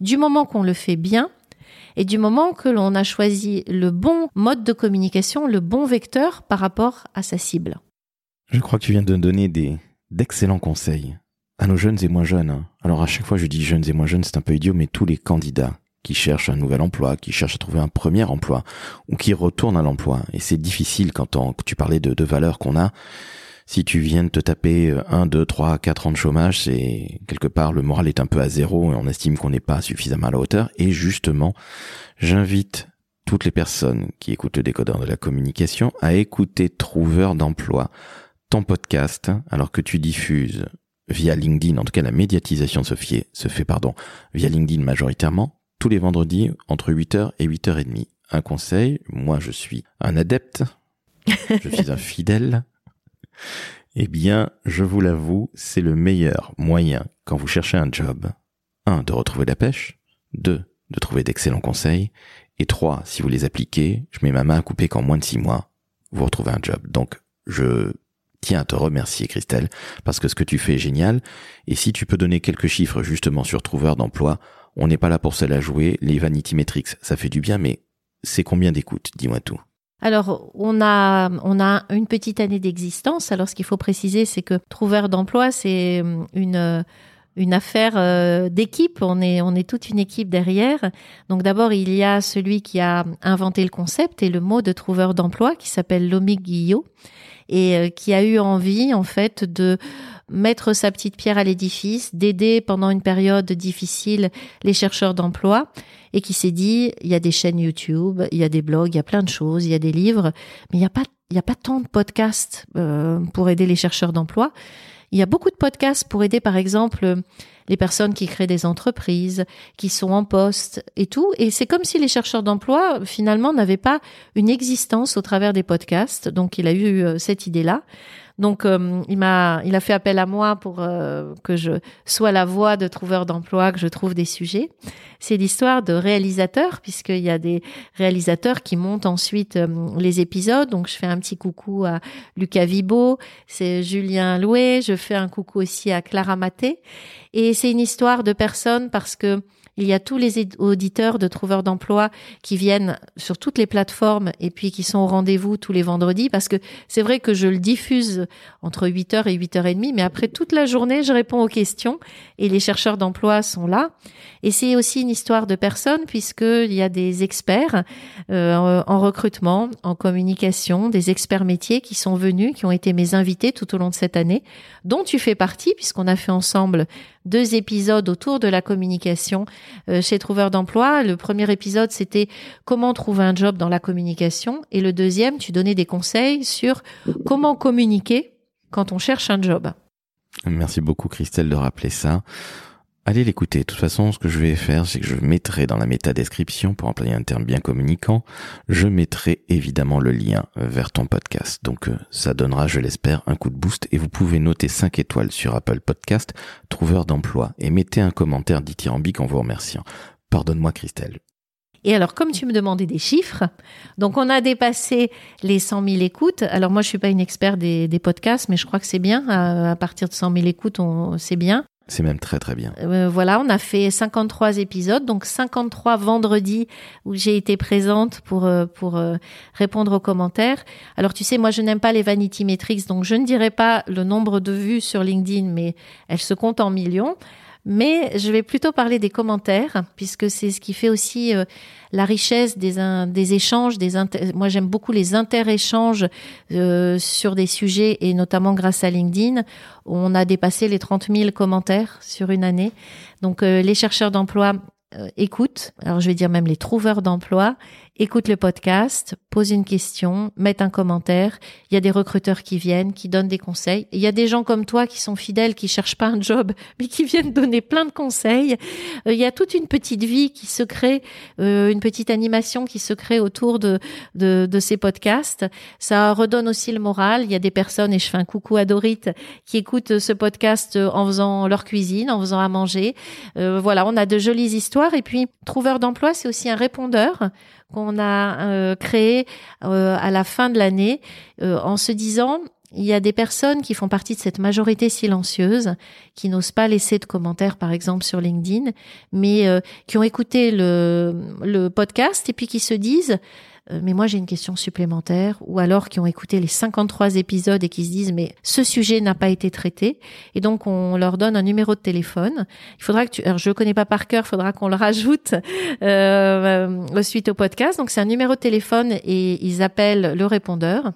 du 0.00 0.16
moment 0.16 0.44
qu'on 0.44 0.62
le 0.62 0.72
fait 0.72 0.96
bien 0.96 1.30
et 1.96 2.04
du 2.04 2.18
moment 2.18 2.52
que 2.52 2.68
l'on 2.68 2.94
a 2.94 3.04
choisi 3.04 3.64
le 3.66 3.90
bon 3.90 4.28
mode 4.34 4.64
de 4.64 4.72
communication, 4.72 5.46
le 5.46 5.60
bon 5.60 5.86
vecteur 5.86 6.42
par 6.42 6.58
rapport 6.58 7.04
à 7.14 7.22
sa 7.22 7.38
cible. 7.38 7.80
Je 8.50 8.60
crois 8.60 8.78
que 8.78 8.84
tu 8.84 8.92
viens 8.92 9.02
de 9.02 9.16
donner 9.16 9.48
des 9.48 9.76
d'excellents 10.10 10.60
conseils 10.60 11.16
à 11.58 11.66
nos 11.66 11.76
jeunes 11.76 11.98
et 12.02 12.08
moins 12.08 12.24
jeunes. 12.24 12.50
Hein. 12.50 12.66
Alors 12.82 13.02
à 13.02 13.06
chaque 13.06 13.26
fois 13.26 13.38
je 13.38 13.46
dis 13.46 13.64
jeunes 13.64 13.88
et 13.88 13.92
moins 13.92 14.06
jeunes, 14.06 14.24
c'est 14.24 14.36
un 14.36 14.42
peu 14.42 14.54
idiot, 14.54 14.74
mais 14.74 14.86
tous 14.86 15.06
les 15.06 15.16
candidats 15.16 15.78
qui 16.02 16.14
cherchent 16.14 16.50
un 16.50 16.56
nouvel 16.56 16.80
emploi, 16.80 17.16
qui 17.16 17.32
cherchent 17.32 17.56
à 17.56 17.58
trouver 17.58 17.80
un 17.80 17.88
premier 17.88 18.22
emploi 18.22 18.62
ou 19.08 19.16
qui 19.16 19.34
retournent 19.34 19.76
à 19.76 19.82
l'emploi. 19.82 20.22
Et 20.32 20.38
c'est 20.38 20.56
difficile 20.56 21.12
quand, 21.12 21.36
tu 21.64 21.74
parlais 21.74 21.98
de, 21.98 22.14
de 22.14 22.24
valeurs 22.24 22.58
qu'on 22.58 22.78
a 22.78 22.92
si 23.66 23.84
tu 23.84 23.98
viens 23.98 24.24
de 24.24 24.28
te 24.28 24.40
taper 24.40 24.96
1, 25.08 25.26
2, 25.26 25.44
3, 25.44 25.78
4 25.78 26.06
ans 26.06 26.12
de 26.12 26.16
chômage, 26.16 26.62
c'est 26.62 27.20
quelque 27.26 27.48
part 27.48 27.72
le 27.72 27.82
moral 27.82 28.06
est 28.06 28.20
un 28.20 28.26
peu 28.26 28.40
à 28.40 28.48
zéro 28.48 28.92
et 28.92 28.94
on 28.94 29.08
estime 29.08 29.36
qu'on 29.36 29.50
n'est 29.50 29.60
pas 29.60 29.82
suffisamment 29.82 30.28
à 30.28 30.30
la 30.30 30.38
hauteur. 30.38 30.70
Et 30.76 30.92
justement, 30.92 31.52
j'invite 32.16 32.88
toutes 33.26 33.44
les 33.44 33.50
personnes 33.50 34.08
qui 34.20 34.32
écoutent 34.32 34.56
le 34.56 34.62
décodeur 34.62 35.00
de 35.00 35.04
la 35.04 35.16
communication 35.16 35.92
à 36.00 36.14
écouter 36.14 36.68
Trouveur 36.68 37.34
d'emploi, 37.34 37.90
ton 38.50 38.62
podcast, 38.62 39.32
alors 39.50 39.72
que 39.72 39.80
tu 39.80 39.98
diffuses 39.98 40.64
via 41.08 41.34
LinkedIn, 41.34 41.76
en 41.78 41.84
tout 41.84 41.92
cas 41.92 42.02
la 42.02 42.12
médiatisation 42.12 42.84
se 42.84 42.94
fait, 42.94 43.26
se 43.32 43.48
fait 43.48 43.64
pardon, 43.64 43.94
via 44.32 44.48
LinkedIn 44.48 44.82
majoritairement, 44.82 45.60
tous 45.80 45.88
les 45.88 45.98
vendredis 45.98 46.52
entre 46.68 46.92
8h 46.92 47.32
et 47.40 47.48
8h30. 47.48 48.06
Un 48.30 48.42
conseil, 48.42 49.00
moi 49.08 49.38
je 49.40 49.50
suis 49.50 49.82
un 50.00 50.16
adepte, 50.16 50.62
je 51.26 51.68
suis 51.68 51.90
un 51.90 51.96
fidèle, 51.96 52.64
eh 53.94 54.08
bien, 54.08 54.50
je 54.64 54.84
vous 54.84 55.00
l'avoue, 55.00 55.50
c'est 55.54 55.80
le 55.80 55.94
meilleur 55.94 56.52
moyen 56.58 57.06
quand 57.24 57.36
vous 57.36 57.46
cherchez 57.46 57.78
un 57.78 57.88
job. 57.90 58.26
Un, 58.84 59.02
de 59.02 59.12
retrouver 59.12 59.46
la 59.46 59.56
pêche. 59.56 59.98
Deux, 60.34 60.62
de 60.90 61.00
trouver 61.00 61.24
d'excellents 61.24 61.60
conseils. 61.60 62.10
Et 62.58 62.66
trois, 62.66 63.02
si 63.04 63.22
vous 63.22 63.28
les 63.28 63.44
appliquez, 63.44 64.06
je 64.10 64.18
mets 64.22 64.32
ma 64.32 64.44
main 64.44 64.58
à 64.58 64.62
couper 64.62 64.88
qu'en 64.88 65.02
moins 65.02 65.18
de 65.18 65.24
six 65.24 65.38
mois, 65.38 65.70
vous 66.12 66.24
retrouvez 66.26 66.52
un 66.52 66.60
job. 66.62 66.86
Donc, 66.88 67.20
je 67.46 67.92
tiens 68.42 68.60
à 68.60 68.64
te 68.64 68.74
remercier, 68.74 69.26
Christelle, 69.28 69.70
parce 70.04 70.20
que 70.20 70.28
ce 70.28 70.34
que 70.34 70.44
tu 70.44 70.58
fais 70.58 70.74
est 70.74 70.78
génial. 70.78 71.22
Et 71.66 71.74
si 71.74 71.92
tu 71.92 72.04
peux 72.04 72.18
donner 72.18 72.40
quelques 72.40 72.68
chiffres 72.68 73.02
justement 73.02 73.44
sur 73.44 73.62
trouveur 73.62 73.96
d'emploi, 73.96 74.38
on 74.76 74.88
n'est 74.88 74.98
pas 74.98 75.08
là 75.08 75.18
pour 75.18 75.34
se 75.34 75.46
la 75.46 75.60
jouer. 75.60 75.96
Les 76.02 76.18
vanity 76.18 76.54
metrics, 76.54 76.96
ça 77.00 77.16
fait 77.16 77.30
du 77.30 77.40
bien, 77.40 77.56
mais 77.56 77.82
c'est 78.22 78.44
combien 78.44 78.72
d'écoutes 78.72 79.10
Dis-moi 79.16 79.40
tout. 79.40 79.60
Alors, 80.02 80.50
on 80.54 80.80
a, 80.80 81.30
on 81.42 81.58
a 81.58 81.84
une 81.90 82.06
petite 82.06 82.40
année 82.40 82.60
d'existence. 82.60 83.32
Alors, 83.32 83.48
ce 83.48 83.54
qu'il 83.54 83.64
faut 83.64 83.78
préciser, 83.78 84.24
c'est 84.24 84.42
que 84.42 84.58
Trouveur 84.68 85.08
d'emploi, 85.08 85.50
c'est 85.50 86.02
une, 86.34 86.84
une 87.36 87.52
affaire 87.54 87.94
euh, 87.96 88.48
d'équipe. 88.48 88.98
On 89.00 89.20
est, 89.20 89.40
on 89.40 89.54
est 89.54 89.68
toute 89.68 89.88
une 89.88 89.98
équipe 89.98 90.28
derrière. 90.28 90.90
Donc, 91.28 91.42
d'abord, 91.42 91.72
il 91.72 91.94
y 91.94 92.02
a 92.02 92.20
celui 92.20 92.62
qui 92.62 92.80
a 92.80 93.04
inventé 93.22 93.62
le 93.62 93.70
concept 93.70 94.22
et 94.22 94.28
le 94.28 94.40
mot 94.40 94.62
de 94.62 94.72
Trouveur 94.72 95.14
d'emploi, 95.14 95.56
qui 95.56 95.68
s'appelle 95.68 96.10
Lomig 96.10 96.40
Guillot, 96.40 96.84
et 97.48 97.76
euh, 97.76 97.88
qui 97.88 98.12
a 98.12 98.22
eu 98.22 98.38
envie, 98.38 98.92
en 98.92 99.02
fait, 99.02 99.44
de 99.44 99.78
mettre 100.30 100.72
sa 100.72 100.90
petite 100.90 101.16
pierre 101.16 101.38
à 101.38 101.44
l'édifice, 101.44 102.14
d'aider 102.14 102.60
pendant 102.60 102.90
une 102.90 103.02
période 103.02 103.50
difficile 103.52 104.30
les 104.62 104.72
chercheurs 104.72 105.14
d'emploi 105.14 105.70
et 106.12 106.20
qui 106.20 106.32
s'est 106.32 106.50
dit, 106.50 106.92
il 107.02 107.08
y 107.08 107.14
a 107.14 107.20
des 107.20 107.30
chaînes 107.30 107.58
YouTube, 107.58 108.22
il 108.32 108.38
y 108.38 108.44
a 108.44 108.48
des 108.48 108.62
blogs, 108.62 108.94
il 108.94 108.96
y 108.96 109.00
a 109.00 109.04
plein 109.04 109.22
de 109.22 109.28
choses, 109.28 109.66
il 109.66 109.70
y 109.70 109.74
a 109.74 109.78
des 109.78 109.92
livres, 109.92 110.32
mais 110.72 110.78
il 110.78 110.80
n'y 110.80 110.86
a 110.86 110.90
pas, 110.90 111.02
il 111.30 111.34
n'y 111.34 111.38
a 111.38 111.42
pas 111.42 111.54
tant 111.54 111.80
de 111.80 111.88
podcasts 111.88 112.66
euh, 112.76 113.20
pour 113.34 113.48
aider 113.48 113.66
les 113.66 113.76
chercheurs 113.76 114.12
d'emploi. 114.12 114.52
Il 115.12 115.18
y 115.18 115.22
a 115.22 115.26
beaucoup 115.26 115.50
de 115.50 115.56
podcasts 115.56 116.08
pour 116.08 116.24
aider, 116.24 116.40
par 116.40 116.56
exemple, 116.56 117.16
les 117.68 117.76
personnes 117.76 118.14
qui 118.14 118.26
créent 118.26 118.46
des 118.46 118.66
entreprises, 118.66 119.44
qui 119.76 119.88
sont 119.88 120.10
en 120.10 120.24
poste 120.24 120.84
et 120.96 121.06
tout. 121.06 121.32
Et 121.38 121.50
c'est 121.50 121.66
comme 121.66 121.84
si 121.84 121.98
les 121.98 122.08
chercheurs 122.08 122.42
d'emploi, 122.42 123.00
finalement, 123.04 123.52
n'avaient 123.52 123.76
pas 123.76 124.00
une 124.34 124.48
existence 124.48 125.16
au 125.16 125.22
travers 125.22 125.52
des 125.52 125.62
podcasts. 125.62 126.28
Donc, 126.28 126.58
il 126.58 126.66
a 126.66 126.72
eu 126.72 127.04
euh, 127.04 127.18
cette 127.18 127.46
idée-là. 127.46 127.82
Donc, 128.38 128.66
euh, 128.66 129.02
il 129.08 129.16
m'a, 129.16 129.62
il 129.64 129.74
a 129.74 129.80
fait 129.80 129.94
appel 129.94 130.18
à 130.18 130.26
moi 130.26 130.56
pour 130.56 130.80
euh, 130.80 131.34
que 131.42 131.56
je 131.56 131.72
sois 132.04 132.32
la 132.32 132.44
voix 132.44 132.76
de 132.76 132.86
trouveur 132.86 133.24
d'emploi, 133.24 133.72
que 133.72 133.78
je 133.78 133.86
trouve 133.86 134.14
des 134.14 134.26
sujets. 134.26 134.70
C'est 135.20 135.38
l'histoire 135.38 135.82
de 135.82 135.94
réalisateurs, 135.94 136.80
puisqu'il 136.82 137.20
y 137.20 137.30
a 137.30 137.38
des 137.38 137.62
réalisateurs 137.94 138.62
qui 138.62 138.76
montent 138.76 139.06
ensuite 139.06 139.56
euh, 139.56 139.88
les 139.98 140.20
épisodes. 140.20 140.68
Donc, 140.68 140.88
je 140.88 140.94
fais 140.94 141.06
un 141.06 141.18
petit 141.18 141.38
coucou 141.38 141.86
à 141.86 142.00
Lucas 142.36 142.66
Vibo, 142.66 143.18
c'est 143.46 143.82
Julien 143.82 144.38
Loué, 144.38 144.80
je 144.82 144.96
fais 144.96 145.14
un 145.14 145.28
coucou 145.28 145.60
aussi 145.60 145.90
à 145.90 146.02
Clara 146.02 146.36
Maté. 146.36 146.80
Et 147.32 147.54
c'est 147.54 147.70
une 147.70 147.80
histoire 147.80 148.22
de 148.22 148.34
personnes 148.34 148.90
parce 148.90 149.16
que 149.16 149.40
il 149.76 149.86
y 149.86 149.92
a 149.92 150.00
tous 150.00 150.16
les 150.16 150.48
auditeurs 150.58 151.18
de 151.18 151.28
Trouveurs 151.28 151.62
d'emploi 151.62 152.10
qui 152.42 152.56
viennent 152.56 152.98
sur 153.16 153.36
toutes 153.36 153.58
les 153.58 153.66
plateformes 153.66 154.32
et 154.40 154.50
puis 154.50 154.70
qui 154.70 154.82
sont 154.82 154.98
au 154.98 155.06
rendez-vous 155.06 155.56
tous 155.56 155.72
les 155.72 155.82
vendredis 155.82 156.30
parce 156.30 156.48
que 156.48 156.56
c'est 156.88 157.02
vrai 157.02 157.20
que 157.20 157.34
je 157.34 157.46
le 157.46 157.58
diffuse 157.58 158.26
entre 158.62 158.88
8h 158.88 159.28
et 159.28 159.36
8h30, 159.38 159.92
mais 159.94 160.02
après 160.02 160.28
toute 160.28 160.52
la 160.52 160.66
journée, 160.66 161.02
je 161.02 161.12
réponds 161.12 161.42
aux 161.42 161.48
questions 161.48 162.00
et 162.38 162.48
les 162.48 162.60
chercheurs 162.60 162.96
d'emploi 162.96 163.42
sont 163.42 163.66
là. 163.66 163.90
Et 164.42 164.50
c'est 164.50 164.76
aussi 164.76 165.02
une 165.02 165.10
histoire 165.10 165.46
de 165.46 165.56
personnes 165.56 166.06
puisqu'il 166.06 166.72
y 166.72 166.82
a 166.82 166.88
des 166.88 167.22
experts 167.22 167.84
euh, 168.30 168.82
en 168.86 169.00
recrutement, 169.00 169.68
en 169.82 169.94
communication, 169.94 170.88
des 170.88 171.10
experts 171.10 171.44
métiers 171.44 171.80
qui 171.80 171.94
sont 171.94 172.14
venus, 172.14 172.54
qui 172.54 172.64
ont 172.64 172.70
été 172.70 172.92
mes 172.92 173.14
invités 173.14 173.52
tout 173.52 173.74
au 173.74 173.78
long 173.78 173.90
de 173.90 173.94
cette 173.94 174.16
année, 174.16 174.42
dont 174.84 175.04
tu 175.04 175.18
fais 175.18 175.34
partie 175.34 175.74
puisqu'on 175.74 176.06
a 176.06 176.16
fait 176.16 176.32
ensemble 176.32 176.86
deux 177.26 177.54
épisodes 177.54 178.08
autour 178.08 178.40
de 178.40 178.48
la 178.48 178.62
communication 178.62 179.44
euh, 179.88 180.00
chez 180.00 180.18
Trouveur 180.18 180.50
d'emploi. 180.50 181.02
Le 181.02 181.16
premier 181.16 181.50
épisode, 181.50 181.90
c'était 181.90 182.28
comment 182.64 182.94
trouver 182.94 183.24
un 183.24 183.34
job 183.34 183.56
dans 183.56 183.68
la 183.68 183.80
communication. 183.80 184.62
Et 184.72 184.80
le 184.80 184.92
deuxième, 184.92 185.38
tu 185.38 185.52
donnais 185.52 185.74
des 185.74 185.86
conseils 185.86 186.44
sur 186.44 186.82
comment 187.26 187.54
communiquer 187.54 188.32
quand 188.70 188.92
on 188.92 188.98
cherche 188.98 189.30
un 189.30 189.40
job. 189.40 189.72
Merci 190.44 190.80
beaucoup 190.80 191.08
Christelle 191.08 191.48
de 191.48 191.54
rappeler 191.54 191.90
ça. 191.90 192.22
Allez 193.08 193.22
l'écouter. 193.22 193.60
De 193.60 193.64
toute 193.64 193.78
façon, 193.78 194.10
ce 194.10 194.18
que 194.18 194.28
je 194.28 194.40
vais 194.40 194.56
faire, 194.56 194.84
c'est 194.84 194.98
que 194.98 195.06
je 195.06 195.14
mettrai 195.14 195.68
dans 195.68 195.76
la 195.76 195.86
méta-description, 195.86 196.74
pour 196.74 196.88
employer 196.88 197.14
un 197.14 197.22
terme 197.22 197.44
bien 197.44 197.60
communicant, 197.60 198.24
je 198.68 198.88
mettrai 198.88 199.44
évidemment 199.48 200.00
le 200.00 200.10
lien 200.10 200.46
vers 200.56 200.90
ton 200.90 201.06
podcast. 201.06 201.60
Donc, 201.62 201.88
euh, 201.88 201.96
ça 202.10 202.34
donnera, 202.34 202.66
je 202.66 202.80
l'espère, 202.80 203.22
un 203.28 203.36
coup 203.36 203.48
de 203.48 203.54
boost 203.54 203.86
et 203.92 203.98
vous 203.98 204.08
pouvez 204.08 204.40
noter 204.40 204.66
5 204.66 204.98
étoiles 204.98 205.30
sur 205.30 205.54
Apple 205.54 205.78
Podcast, 205.78 206.34
trouveur 206.68 207.06
d'emploi, 207.06 207.52
et 207.58 207.70
mettez 207.70 208.00
un 208.00 208.10
commentaire 208.10 208.60
dithyrambique 208.60 209.20
en 209.20 209.26
vous 209.26 209.38
remerciant. 209.38 209.84
Pardonne-moi, 210.28 210.72
Christelle. 210.72 211.20
Et 211.84 211.94
alors, 211.94 212.12
comme 212.12 212.32
tu 212.32 212.44
me 212.44 212.52
demandais 212.52 212.86
des 212.86 212.98
chiffres, 212.98 213.44
donc 213.98 214.16
on 214.16 214.28
a 214.28 214.40
dépassé 214.40 215.12
les 215.44 215.60
100 215.60 215.88
000 215.88 216.02
écoutes. 216.02 216.42
Alors 216.42 216.72
moi, 216.72 216.82
je 216.82 216.88
suis 216.88 216.98
pas 216.98 217.06
une 217.06 217.20
experte 217.20 217.60
des, 217.60 218.00
podcasts, 218.02 218.48
mais 218.48 218.56
je 218.56 218.66
crois 218.66 218.80
que 218.80 218.86
c'est 218.86 218.98
bien. 218.98 219.28
À, 219.28 219.76
partir 219.76 220.08
de 220.08 220.12
100 220.12 220.32
000 220.32 220.46
écoutes, 220.48 220.80
c'est 221.18 221.36
bien. 221.36 221.64
C'est 221.88 222.02
même 222.02 222.18
très 222.18 222.40
très 222.40 222.56
bien. 222.56 222.72
Euh, 222.78 223.08
voilà, 223.08 223.38
on 223.38 223.48
a 223.48 223.58
fait 223.58 223.92
53 223.92 224.58
épisodes, 224.58 225.04
donc 225.04 225.24
53 225.24 225.96
vendredis 225.96 226.66
où 227.04 227.14
j'ai 227.14 227.36
été 227.36 227.56
présente 227.56 228.20
pour 228.22 228.44
euh, 228.44 228.66
pour 228.66 228.96
euh, 228.96 229.16
répondre 229.54 229.92
aux 229.92 230.00
commentaires. 230.00 230.64
Alors 230.96 231.14
tu 231.14 231.22
sais, 231.22 231.38
moi 231.38 231.52
je 231.52 231.62
n'aime 231.62 231.78
pas 231.78 231.92
les 231.92 232.02
vanity 232.02 232.44
metrics, 232.44 232.88
donc 232.88 233.04
je 233.04 233.14
ne 233.14 233.24
dirai 233.24 233.50
pas 233.50 233.84
le 233.86 234.02
nombre 234.02 234.40
de 234.40 234.50
vues 234.50 234.80
sur 234.80 235.04
LinkedIn, 235.04 235.46
mais 235.46 235.76
elles 236.08 236.18
se 236.18 236.34
comptent 236.34 236.60
en 236.60 236.70
millions. 236.70 237.14
Mais 237.68 238.16
je 238.16 238.30
vais 238.30 238.44
plutôt 238.44 238.70
parler 238.70 239.00
des 239.00 239.10
commentaires, 239.10 239.82
puisque 239.96 240.30
c'est 240.30 240.52
ce 240.52 240.60
qui 240.60 240.72
fait 240.72 240.88
aussi 240.88 241.34
euh, 241.34 241.44
la 241.90 242.04
richesse 242.04 242.56
des, 242.56 242.76
des 243.08 243.34
échanges. 243.34 243.74
Moi, 244.34 244.48
j'aime 244.48 244.68
beaucoup 244.68 244.92
les 244.92 245.16
inter-échanges 245.16 246.06
euh, 246.52 246.96
sur 247.00 247.34
des 247.34 247.48
sujets, 247.48 247.98
et 248.00 248.14
notamment 248.14 248.54
grâce 248.54 248.84
à 248.84 248.90
LinkedIn, 248.90 249.42
on 249.84 250.14
a 250.14 250.24
dépassé 250.24 250.68
les 250.68 250.78
30 250.78 251.08
000 251.12 251.32
commentaires 251.32 251.98
sur 252.00 252.30
une 252.30 252.44
année. 252.44 252.70
Donc, 253.20 253.42
euh, 253.42 253.62
les 253.62 253.74
chercheurs 253.74 254.12
d'emploi 254.12 254.52
écoutent, 255.16 255.72
alors 255.82 255.98
je 256.00 256.06
vais 256.06 256.14
dire 256.14 256.30
même 256.30 256.46
les 256.46 256.56
trouveurs 256.56 257.02
d'emploi, 257.02 257.56
écoute 257.98 258.28
le 258.28 258.36
podcast, 258.36 259.14
pose 259.30 259.50
une 259.50 259.64
question, 259.64 260.30
mette 260.36 260.60
un 260.60 260.68
commentaire. 260.68 261.38
Il 261.70 261.74
y 261.74 261.76
a 261.76 261.80
des 261.80 261.90
recruteurs 261.90 262.42
qui 262.42 262.58
viennent, 262.58 262.92
qui 262.92 263.08
donnent 263.08 263.28
des 263.28 263.38
conseils. 263.38 263.86
Il 263.90 264.00
y 264.00 264.06
a 264.06 264.12
des 264.12 264.26
gens 264.26 264.44
comme 264.44 264.66
toi 264.66 264.86
qui 264.86 265.00
sont 265.00 265.16
fidèles, 265.16 265.54
qui 265.54 265.66
cherchent 265.66 265.96
pas 265.96 266.08
un 266.08 266.20
job, 266.20 266.52
mais 266.78 266.88
qui 266.88 267.04
viennent 267.04 267.32
donner 267.32 267.60
plein 267.60 267.86
de 267.86 267.90
conseils. 267.90 268.56
Euh, 269.06 269.12
il 269.12 269.18
y 269.18 269.24
a 269.24 269.32
toute 269.32 269.54
une 269.54 269.66
petite 269.66 270.04
vie 270.04 270.30
qui 270.30 270.46
se 270.46 270.62
crée, 270.62 271.02
euh, 271.40 271.70
une 271.70 271.80
petite 271.80 272.10
animation 272.10 272.66
qui 272.66 272.78
se 272.78 272.92
crée 272.92 273.18
autour 273.18 273.58
de, 273.58 273.78
de, 274.14 274.46
de 274.50 274.60
ces 274.60 274.76
podcasts. 274.76 275.46
Ça 275.78 276.12
redonne 276.12 276.48
aussi 276.48 276.72
le 276.72 276.80
moral. 276.80 277.24
Il 277.24 277.32
y 277.32 277.34
a 277.34 277.40
des 277.40 277.50
personnes, 277.50 277.94
et 277.94 277.98
je 277.98 278.08
fais 278.08 278.18
un 278.18 278.24
coucou 278.24 278.56
à 278.56 278.66
Dorit, 278.66 279.00
qui 279.46 279.56
écoutent 279.56 279.98
ce 279.98 280.12
podcast 280.12 280.76
en 280.76 281.06
faisant 281.06 281.48
leur 281.48 281.64
cuisine, 281.64 282.10
en 282.10 282.20
faisant 282.20 282.40
à 282.40 282.48
manger. 282.48 282.94
Euh, 283.38 283.58
voilà, 283.58 283.86
on 283.86 283.96
a 283.96 284.04
de 284.04 284.18
jolies 284.18 284.54
histoires. 284.54 284.92
Et 284.92 285.02
puis, 285.02 285.28
Trouveur 285.46 285.78
d'emploi, 285.78 286.12
c'est 286.12 286.26
aussi 286.26 286.50
un 286.50 286.56
répondeur 286.56 287.30
a 287.98 288.40
euh, 288.40 288.76
créé 288.76 289.26
euh, 289.64 289.96
à 290.00 290.10
la 290.10 290.24
fin 290.24 290.50
de 290.50 290.58
l'année 290.58 291.00
euh, 291.42 291.58
en 291.60 291.76
se 291.76 291.92
disant 291.92 292.40
il 292.72 292.84
y 292.84 292.92
a 292.92 293.00
des 293.00 293.12
personnes 293.12 293.62
qui 293.62 293.74
font 293.74 293.88
partie 293.88 294.14
de 294.14 294.20
cette 294.20 294.38
majorité 294.38 294.88
silencieuse, 294.88 295.76
qui 296.14 296.28
n'osent 296.28 296.50
pas 296.50 296.68
laisser 296.68 296.98
de 296.98 297.04
commentaires, 297.04 297.56
par 297.56 297.70
exemple, 297.70 298.04
sur 298.04 298.20
LinkedIn, 298.20 298.72
mais 299.12 299.46
qui 299.86 299.96
ont 299.96 300.02
écouté 300.02 300.50
le, 300.50 301.14
le 301.42 301.68
podcast 301.68 302.28
et 302.28 302.32
puis 302.32 302.48
qui 302.48 302.58
se 302.58 302.74
disent 302.74 303.18
mais 303.70 303.94
moi 303.94 304.06
j'ai 304.06 304.18
une 304.18 304.26
question 304.26 304.56
supplémentaire, 304.56 305.38
ou 305.40 305.58
alors 305.58 305.88
qui 305.88 306.00
ont 306.00 306.06
écouté 306.06 306.40
les 306.40 306.46
53 306.46 307.16
épisodes 307.16 307.62
et 307.62 307.68
qui 307.68 307.84
se 307.84 307.90
disent 307.90 308.12
mais 308.12 308.34
ce 308.42 308.64
sujet 308.64 309.00
n'a 309.00 309.14
pas 309.14 309.28
été 309.28 309.50
traité, 309.50 309.98
et 310.34 310.40
donc 310.40 310.66
on 310.66 310.96
leur 310.96 311.18
donne 311.18 311.36
un 311.36 311.42
numéro 311.42 311.74
de 311.74 311.80
téléphone. 311.80 312.46
Il 312.78 312.84
faudra 312.84 313.06
que 313.06 313.10
tu, 313.10 313.22
alors 313.22 313.38
je 313.38 313.48
le 313.50 313.54
connais 313.54 313.74
pas 313.74 313.86
par 313.86 314.06
cœur, 314.06 314.26
faudra 314.26 314.52
qu'on 314.52 314.68
le 314.68 314.76
rajoute 314.76 315.34
euh, 315.82 316.68
euh, 316.94 317.02
suite 317.02 317.28
au 317.28 317.34
podcast. 317.34 317.78
Donc 317.78 317.90
c'est 317.90 318.00
un 318.00 318.06
numéro 318.06 318.34
de 318.34 318.40
téléphone 318.40 318.92
et 318.92 319.44
ils 319.44 319.62
appellent 319.62 320.14
le 320.16 320.26
répondeur. 320.26 320.92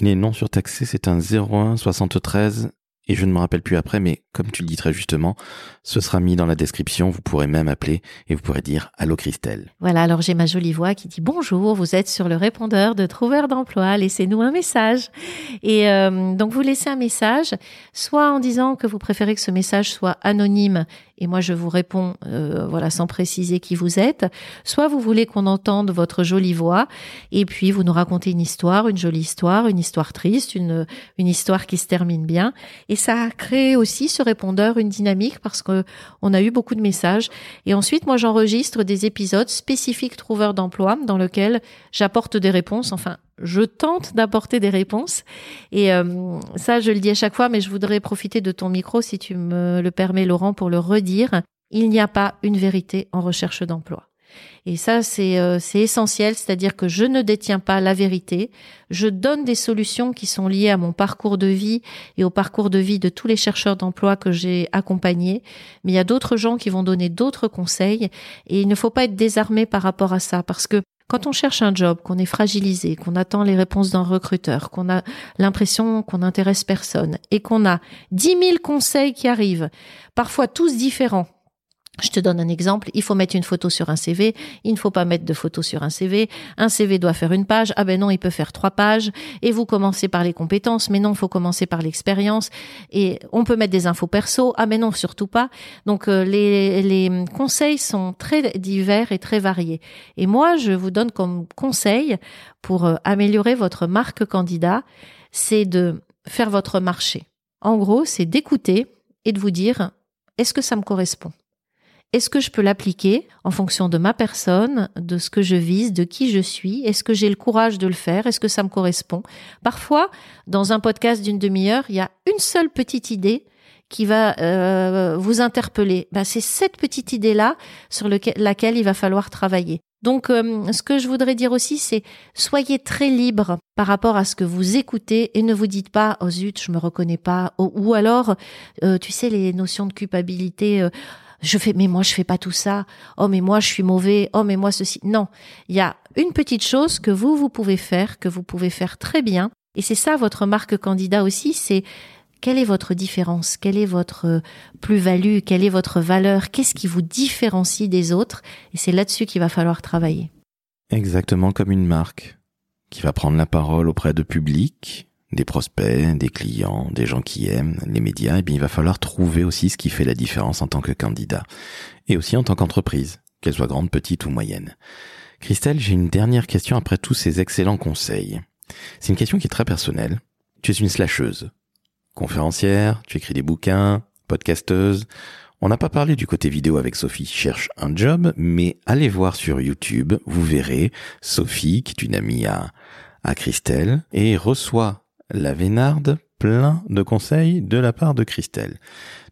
Il 0.00 0.08
est 0.08 0.16
non 0.16 0.32
surtaxé, 0.32 0.84
c'est 0.84 1.08
un 1.08 1.18
01 1.18 1.76
73 1.76 2.70
et 3.06 3.14
je 3.14 3.26
ne 3.26 3.32
me 3.32 3.38
rappelle 3.38 3.62
plus 3.62 3.76
après, 3.76 4.00
mais 4.00 4.22
comme 4.32 4.50
tu 4.50 4.62
le 4.62 4.68
dis 4.68 4.76
très 4.76 4.92
justement, 4.92 5.36
ce 5.82 6.00
sera 6.00 6.20
mis 6.20 6.36
dans 6.36 6.46
la 6.46 6.54
description, 6.54 7.10
vous 7.10 7.20
pourrez 7.20 7.46
même 7.46 7.68
appeler 7.68 8.02
et 8.28 8.34
vous 8.34 8.40
pourrez 8.40 8.62
dire 8.62 8.90
Allô 8.96 9.16
Christelle. 9.16 9.72
Voilà, 9.80 10.02
alors 10.02 10.22
j'ai 10.22 10.34
ma 10.34 10.46
jolie 10.46 10.72
voix 10.72 10.94
qui 10.94 11.08
dit 11.08 11.20
Bonjour, 11.20 11.74
vous 11.74 11.94
êtes 11.94 12.08
sur 12.08 12.28
le 12.28 12.36
répondeur 12.36 12.94
de 12.94 13.06
Trouveur 13.06 13.48
d'emploi, 13.48 13.96
laissez-nous 13.96 14.40
un 14.40 14.50
message. 14.50 15.10
Et 15.62 15.88
euh, 15.88 16.34
donc 16.34 16.52
vous 16.52 16.62
laissez 16.62 16.88
un 16.88 16.96
message, 16.96 17.54
soit 17.92 18.32
en 18.32 18.40
disant 18.40 18.76
que 18.76 18.86
vous 18.86 18.98
préférez 18.98 19.34
que 19.34 19.40
ce 19.40 19.50
message 19.50 19.92
soit 19.92 20.16
anonyme 20.22 20.86
et 21.18 21.26
moi 21.26 21.40
je 21.40 21.52
vous 21.52 21.68
réponds 21.68 22.14
euh, 22.26 22.66
voilà 22.66 22.90
sans 22.90 23.06
préciser 23.06 23.60
qui 23.60 23.74
vous 23.74 23.98
êtes, 23.98 24.26
soit 24.64 24.88
vous 24.88 25.00
voulez 25.00 25.26
qu'on 25.26 25.46
entende 25.46 25.90
votre 25.90 26.24
jolie 26.24 26.52
voix 26.52 26.88
et 27.30 27.44
puis 27.44 27.70
vous 27.70 27.84
nous 27.84 27.92
racontez 27.92 28.30
une 28.30 28.40
histoire, 28.40 28.88
une 28.88 28.96
jolie 28.96 29.20
histoire, 29.20 29.68
une 29.68 29.78
histoire 29.78 30.12
triste, 30.12 30.54
une, 30.54 30.86
une 31.18 31.26
histoire 31.26 31.66
qui 31.66 31.76
se 31.76 31.86
termine 31.86 32.26
bien. 32.26 32.52
Ça 32.96 33.22
a 33.22 33.30
créé 33.30 33.76
aussi 33.76 34.08
ce 34.08 34.22
répondeur 34.22 34.78
une 34.78 34.88
dynamique 34.88 35.38
parce 35.38 35.62
que 35.62 35.84
on 36.22 36.34
a 36.34 36.42
eu 36.42 36.50
beaucoup 36.50 36.74
de 36.74 36.80
messages. 36.80 37.28
Et 37.66 37.74
ensuite, 37.74 38.06
moi, 38.06 38.16
j'enregistre 38.16 38.82
des 38.82 39.06
épisodes 39.06 39.48
spécifiques 39.48 40.16
trouveurs 40.16 40.54
d'emploi 40.54 40.96
dans 41.06 41.18
lesquels 41.18 41.60
j'apporte 41.92 42.36
des 42.36 42.50
réponses. 42.50 42.92
Enfin, 42.92 43.18
je 43.42 43.62
tente 43.62 44.14
d'apporter 44.14 44.60
des 44.60 44.70
réponses. 44.70 45.24
Et 45.72 45.92
euh, 45.92 46.38
ça, 46.56 46.80
je 46.80 46.90
le 46.92 47.00
dis 47.00 47.10
à 47.10 47.14
chaque 47.14 47.34
fois, 47.34 47.48
mais 47.48 47.60
je 47.60 47.70
voudrais 47.70 48.00
profiter 48.00 48.40
de 48.40 48.52
ton 48.52 48.68
micro, 48.68 49.00
si 49.00 49.18
tu 49.18 49.34
me 49.34 49.80
le 49.80 49.90
permets, 49.90 50.26
Laurent, 50.26 50.52
pour 50.54 50.70
le 50.70 50.78
redire. 50.78 51.42
Il 51.70 51.88
n'y 51.88 52.00
a 52.00 52.08
pas 52.08 52.34
une 52.42 52.56
vérité 52.56 53.08
en 53.12 53.20
recherche 53.20 53.62
d'emploi. 53.62 54.08
Et 54.66 54.78
ça, 54.78 55.02
c'est 55.02 55.38
euh, 55.38 55.58
essentiel, 55.74 56.34
c'est-à-dire 56.34 56.74
que 56.74 56.88
je 56.88 57.04
ne 57.04 57.20
détiens 57.20 57.58
pas 57.58 57.82
la 57.82 57.92
vérité. 57.92 58.50
Je 58.88 59.08
donne 59.08 59.44
des 59.44 59.54
solutions 59.54 60.12
qui 60.12 60.24
sont 60.26 60.48
liées 60.48 60.70
à 60.70 60.78
mon 60.78 60.92
parcours 60.92 61.36
de 61.36 61.46
vie 61.46 61.82
et 62.16 62.24
au 62.24 62.30
parcours 62.30 62.70
de 62.70 62.78
vie 62.78 62.98
de 62.98 63.10
tous 63.10 63.26
les 63.26 63.36
chercheurs 63.36 63.76
d'emploi 63.76 64.16
que 64.16 64.32
j'ai 64.32 64.68
accompagnés. 64.72 65.42
Mais 65.84 65.92
il 65.92 65.94
y 65.94 65.98
a 65.98 66.04
d'autres 66.04 66.38
gens 66.38 66.56
qui 66.56 66.70
vont 66.70 66.82
donner 66.82 67.10
d'autres 67.10 67.46
conseils 67.46 68.08
et 68.46 68.62
il 68.62 68.68
ne 68.68 68.74
faut 68.74 68.88
pas 68.88 69.04
être 69.04 69.16
désarmé 69.16 69.66
par 69.66 69.82
rapport 69.82 70.14
à 70.14 70.20
ça 70.20 70.42
parce 70.42 70.66
que 70.66 70.80
quand 71.08 71.26
on 71.26 71.32
cherche 71.32 71.60
un 71.60 71.74
job, 71.74 71.98
qu'on 72.02 72.16
est 72.16 72.24
fragilisé, 72.24 72.96
qu'on 72.96 73.16
attend 73.16 73.42
les 73.42 73.56
réponses 73.56 73.90
d'un 73.90 74.02
recruteur, 74.02 74.70
qu'on 74.70 74.88
a 74.88 75.02
l'impression 75.38 76.02
qu'on 76.02 76.18
n'intéresse 76.18 76.64
personne 76.64 77.18
et 77.30 77.40
qu'on 77.40 77.66
a 77.66 77.80
dix 78.10 78.36
mille 78.36 78.60
conseils 78.60 79.12
qui 79.12 79.28
arrivent, 79.28 79.68
parfois 80.14 80.48
tous 80.48 80.78
différents, 80.78 81.28
je 82.02 82.08
te 82.08 82.18
donne 82.18 82.40
un 82.40 82.48
exemple, 82.48 82.90
il 82.92 83.02
faut 83.02 83.14
mettre 83.14 83.36
une 83.36 83.44
photo 83.44 83.70
sur 83.70 83.88
un 83.88 83.96
CV, 83.96 84.34
il 84.64 84.72
ne 84.72 84.78
faut 84.78 84.90
pas 84.90 85.04
mettre 85.04 85.24
de 85.24 85.32
photo 85.32 85.62
sur 85.62 85.82
un 85.84 85.90
CV, 85.90 86.28
un 86.56 86.68
CV 86.68 86.98
doit 86.98 87.12
faire 87.12 87.32
une 87.32 87.46
page, 87.46 87.72
ah 87.76 87.84
ben 87.84 88.00
non, 88.00 88.10
il 88.10 88.18
peut 88.18 88.30
faire 88.30 88.52
trois 88.52 88.72
pages, 88.72 89.12
et 89.42 89.52
vous 89.52 89.64
commencez 89.64 90.08
par 90.08 90.24
les 90.24 90.32
compétences, 90.32 90.90
mais 90.90 90.98
non, 90.98 91.12
il 91.12 91.16
faut 91.16 91.28
commencer 91.28 91.66
par 91.66 91.82
l'expérience, 91.82 92.50
et 92.90 93.20
on 93.32 93.44
peut 93.44 93.56
mettre 93.56 93.70
des 93.70 93.86
infos 93.86 94.08
perso, 94.08 94.54
ah 94.56 94.66
ben 94.66 94.80
non, 94.80 94.90
surtout 94.90 95.28
pas. 95.28 95.50
Donc 95.86 96.08
euh, 96.08 96.24
les, 96.24 96.82
les 96.82 97.24
conseils 97.32 97.78
sont 97.78 98.12
très 98.12 98.50
divers 98.58 99.12
et 99.12 99.18
très 99.18 99.38
variés. 99.38 99.80
Et 100.16 100.26
moi, 100.26 100.56
je 100.56 100.72
vous 100.72 100.90
donne 100.90 101.12
comme 101.12 101.46
conseil 101.54 102.16
pour 102.60 102.86
euh, 102.86 102.96
améliorer 103.04 103.54
votre 103.54 103.86
marque 103.86 104.24
candidat, 104.24 104.82
c'est 105.30 105.64
de 105.64 106.02
faire 106.26 106.50
votre 106.50 106.80
marché. 106.80 107.24
En 107.60 107.76
gros, 107.76 108.04
c'est 108.04 108.26
d'écouter 108.26 108.86
et 109.24 109.32
de 109.32 109.38
vous 109.38 109.50
dire, 109.50 109.90
est-ce 110.38 110.52
que 110.52 110.62
ça 110.62 110.74
me 110.76 110.82
correspond? 110.82 111.32
Est-ce 112.14 112.30
que 112.30 112.38
je 112.38 112.52
peux 112.52 112.62
l'appliquer 112.62 113.26
en 113.42 113.50
fonction 113.50 113.88
de 113.88 113.98
ma 113.98 114.14
personne, 114.14 114.88
de 114.94 115.18
ce 115.18 115.30
que 115.30 115.42
je 115.42 115.56
vise, 115.56 115.92
de 115.92 116.04
qui 116.04 116.30
je 116.30 116.38
suis? 116.38 116.84
Est-ce 116.84 117.02
que 117.02 117.12
j'ai 117.12 117.28
le 117.28 117.34
courage 117.34 117.76
de 117.76 117.88
le 117.88 117.92
faire? 117.92 118.28
Est-ce 118.28 118.38
que 118.38 118.46
ça 118.46 118.62
me 118.62 118.68
correspond? 118.68 119.24
Parfois, 119.64 120.12
dans 120.46 120.72
un 120.72 120.78
podcast 120.78 121.22
d'une 121.24 121.40
demi-heure, 121.40 121.82
il 121.88 121.96
y 121.96 122.00
a 122.00 122.12
une 122.32 122.38
seule 122.38 122.70
petite 122.70 123.10
idée 123.10 123.44
qui 123.88 124.06
va 124.06 124.38
euh, 124.38 125.16
vous 125.18 125.40
interpeller. 125.40 126.06
Ben, 126.12 126.22
c'est 126.22 126.40
cette 126.40 126.76
petite 126.76 127.12
idée-là 127.12 127.56
sur 127.90 128.08
laquelle 128.08 128.76
il 128.76 128.84
va 128.84 128.94
falloir 128.94 129.28
travailler. 129.28 129.80
Donc, 130.02 130.30
euh, 130.30 130.70
ce 130.70 130.82
que 130.82 130.98
je 130.98 131.08
voudrais 131.08 131.34
dire 131.34 131.50
aussi, 131.50 131.78
c'est 131.78 132.04
soyez 132.34 132.78
très 132.78 133.08
libre 133.08 133.58
par 133.74 133.88
rapport 133.88 134.16
à 134.16 134.24
ce 134.24 134.36
que 134.36 134.44
vous 134.44 134.76
écoutez 134.76 135.36
et 135.36 135.42
ne 135.42 135.52
vous 135.52 135.66
dites 135.66 135.88
pas 135.88 136.16
oh 136.20 136.30
zut, 136.30 136.62
je 136.62 136.70
me 136.70 136.78
reconnais 136.78 137.16
pas, 137.16 137.54
ou, 137.58 137.94
alors, 137.94 138.36
euh, 138.84 138.98
tu 138.98 139.10
sais, 139.10 139.30
les 139.30 139.52
notions 139.52 139.86
de 139.86 139.92
culpabilité 139.92 140.88
je 141.44 141.58
fais 141.58 141.72
mais 141.74 141.88
moi 141.88 142.02
je 142.02 142.14
fais 142.14 142.24
pas 142.24 142.38
tout 142.38 142.50
ça. 142.50 142.86
Oh 143.16 143.28
mais 143.28 143.40
moi 143.40 143.60
je 143.60 143.68
suis 143.68 143.82
mauvais. 143.82 144.30
Oh 144.32 144.44
mais 144.44 144.56
moi 144.56 144.72
ceci. 144.72 145.00
Non, 145.02 145.28
il 145.68 145.76
y 145.76 145.80
a 145.80 145.96
une 146.16 146.32
petite 146.32 146.64
chose 146.64 146.98
que 146.98 147.10
vous 147.10 147.36
vous 147.36 147.48
pouvez 147.48 147.76
faire 147.76 148.18
que 148.18 148.28
vous 148.28 148.42
pouvez 148.42 148.70
faire 148.70 148.98
très 148.98 149.22
bien 149.22 149.50
et 149.76 149.82
c'est 149.82 149.94
ça 149.94 150.16
votre 150.16 150.46
marque 150.46 150.76
candidat 150.76 151.24
aussi, 151.24 151.52
c'est 151.52 151.84
quelle 152.40 152.58
est 152.58 152.64
votre 152.64 152.92
différence? 152.92 153.56
Quelle 153.56 153.78
est 153.78 153.86
votre 153.86 154.26
euh, 154.26 154.40
plus-value? 154.82 155.38
Quelle 155.46 155.64
est 155.64 155.70
votre 155.70 156.00
valeur? 156.00 156.50
Qu'est-ce 156.50 156.74
qui 156.74 156.86
vous 156.86 157.00
différencie 157.00 157.88
des 157.88 158.12
autres? 158.12 158.42
Et 158.74 158.76
c'est 158.76 158.92
là-dessus 158.92 159.24
qu'il 159.24 159.40
va 159.40 159.48
falloir 159.48 159.80
travailler. 159.80 160.30
Exactement 160.90 161.52
comme 161.52 161.72
une 161.72 161.86
marque 161.86 162.38
qui 162.90 163.00
va 163.00 163.14
prendre 163.14 163.38
la 163.38 163.46
parole 163.46 163.88
auprès 163.88 164.12
de 164.12 164.22
public, 164.22 165.08
des 165.34 165.44
prospects, 165.44 166.16
des 166.16 166.28
clients, 166.28 166.88
des 166.92 167.06
gens 167.06 167.20
qui 167.20 167.48
aiment 167.48 167.78
les 167.86 168.00
médias, 168.00 168.36
et 168.36 168.38
eh 168.38 168.42
bien 168.42 168.54
il 168.54 168.60
va 168.60 168.68
falloir 168.68 168.98
trouver 168.98 169.44
aussi 169.44 169.70
ce 169.70 169.76
qui 169.76 169.90
fait 169.90 170.04
la 170.04 170.14
différence 170.14 170.62
en 170.62 170.66
tant 170.66 170.80
que 170.80 170.92
candidat 170.92 171.44
et 172.08 172.16
aussi 172.16 172.36
en 172.36 172.42
tant 172.42 172.54
qu'entreprise, 172.54 173.20
qu'elle 173.40 173.54
soit 173.54 173.66
grande, 173.66 173.90
petite 173.90 174.26
ou 174.26 174.30
moyenne. 174.30 174.76
Christelle, 175.40 175.80
j'ai 175.80 175.92
une 175.92 176.08
dernière 176.08 176.46
question 176.46 176.76
après 176.76 176.98
tous 176.98 177.14
ces 177.14 177.40
excellents 177.40 177.76
conseils. 177.76 178.40
C'est 179.00 179.10
une 179.10 179.18
question 179.18 179.38
qui 179.38 179.46
est 179.46 179.50
très 179.50 179.64
personnelle. 179.64 180.20
Tu 180.62 180.70
es 180.70 180.74
une 180.74 180.88
slasheuse, 180.88 181.50
conférencière, 182.14 183.02
tu 183.06 183.18
écris 183.18 183.34
des 183.34 183.42
bouquins, 183.42 184.02
podcasteuse. 184.28 185.06
On 185.60 185.68
n'a 185.68 185.76
pas 185.76 185.88
parlé 185.88 186.16
du 186.16 186.26
côté 186.26 186.48
vidéo 186.48 186.78
avec 186.78 186.96
Sophie 186.96 187.26
cherche 187.26 187.68
un 187.76 187.94
job, 187.94 188.32
mais 188.36 188.78
allez 188.86 189.08
voir 189.08 189.36
sur 189.36 189.60
YouTube, 189.60 190.14
vous 190.26 190.44
verrez 190.44 190.92
Sophie, 191.20 191.82
qui 191.82 191.92
est 191.92 192.06
une 192.06 192.14
amie 192.14 192.46
à, 192.46 192.70
à 193.22 193.34
Christelle, 193.34 194.02
et 194.12 194.36
reçoit 194.36 195.03
la 195.30 195.54
Vénarde, 195.54 196.18
plein 196.38 196.82
de 196.88 197.02
conseils 197.02 197.62
de 197.62 197.78
la 197.78 197.92
part 197.92 198.14
de 198.14 198.24
Christelle. 198.24 198.78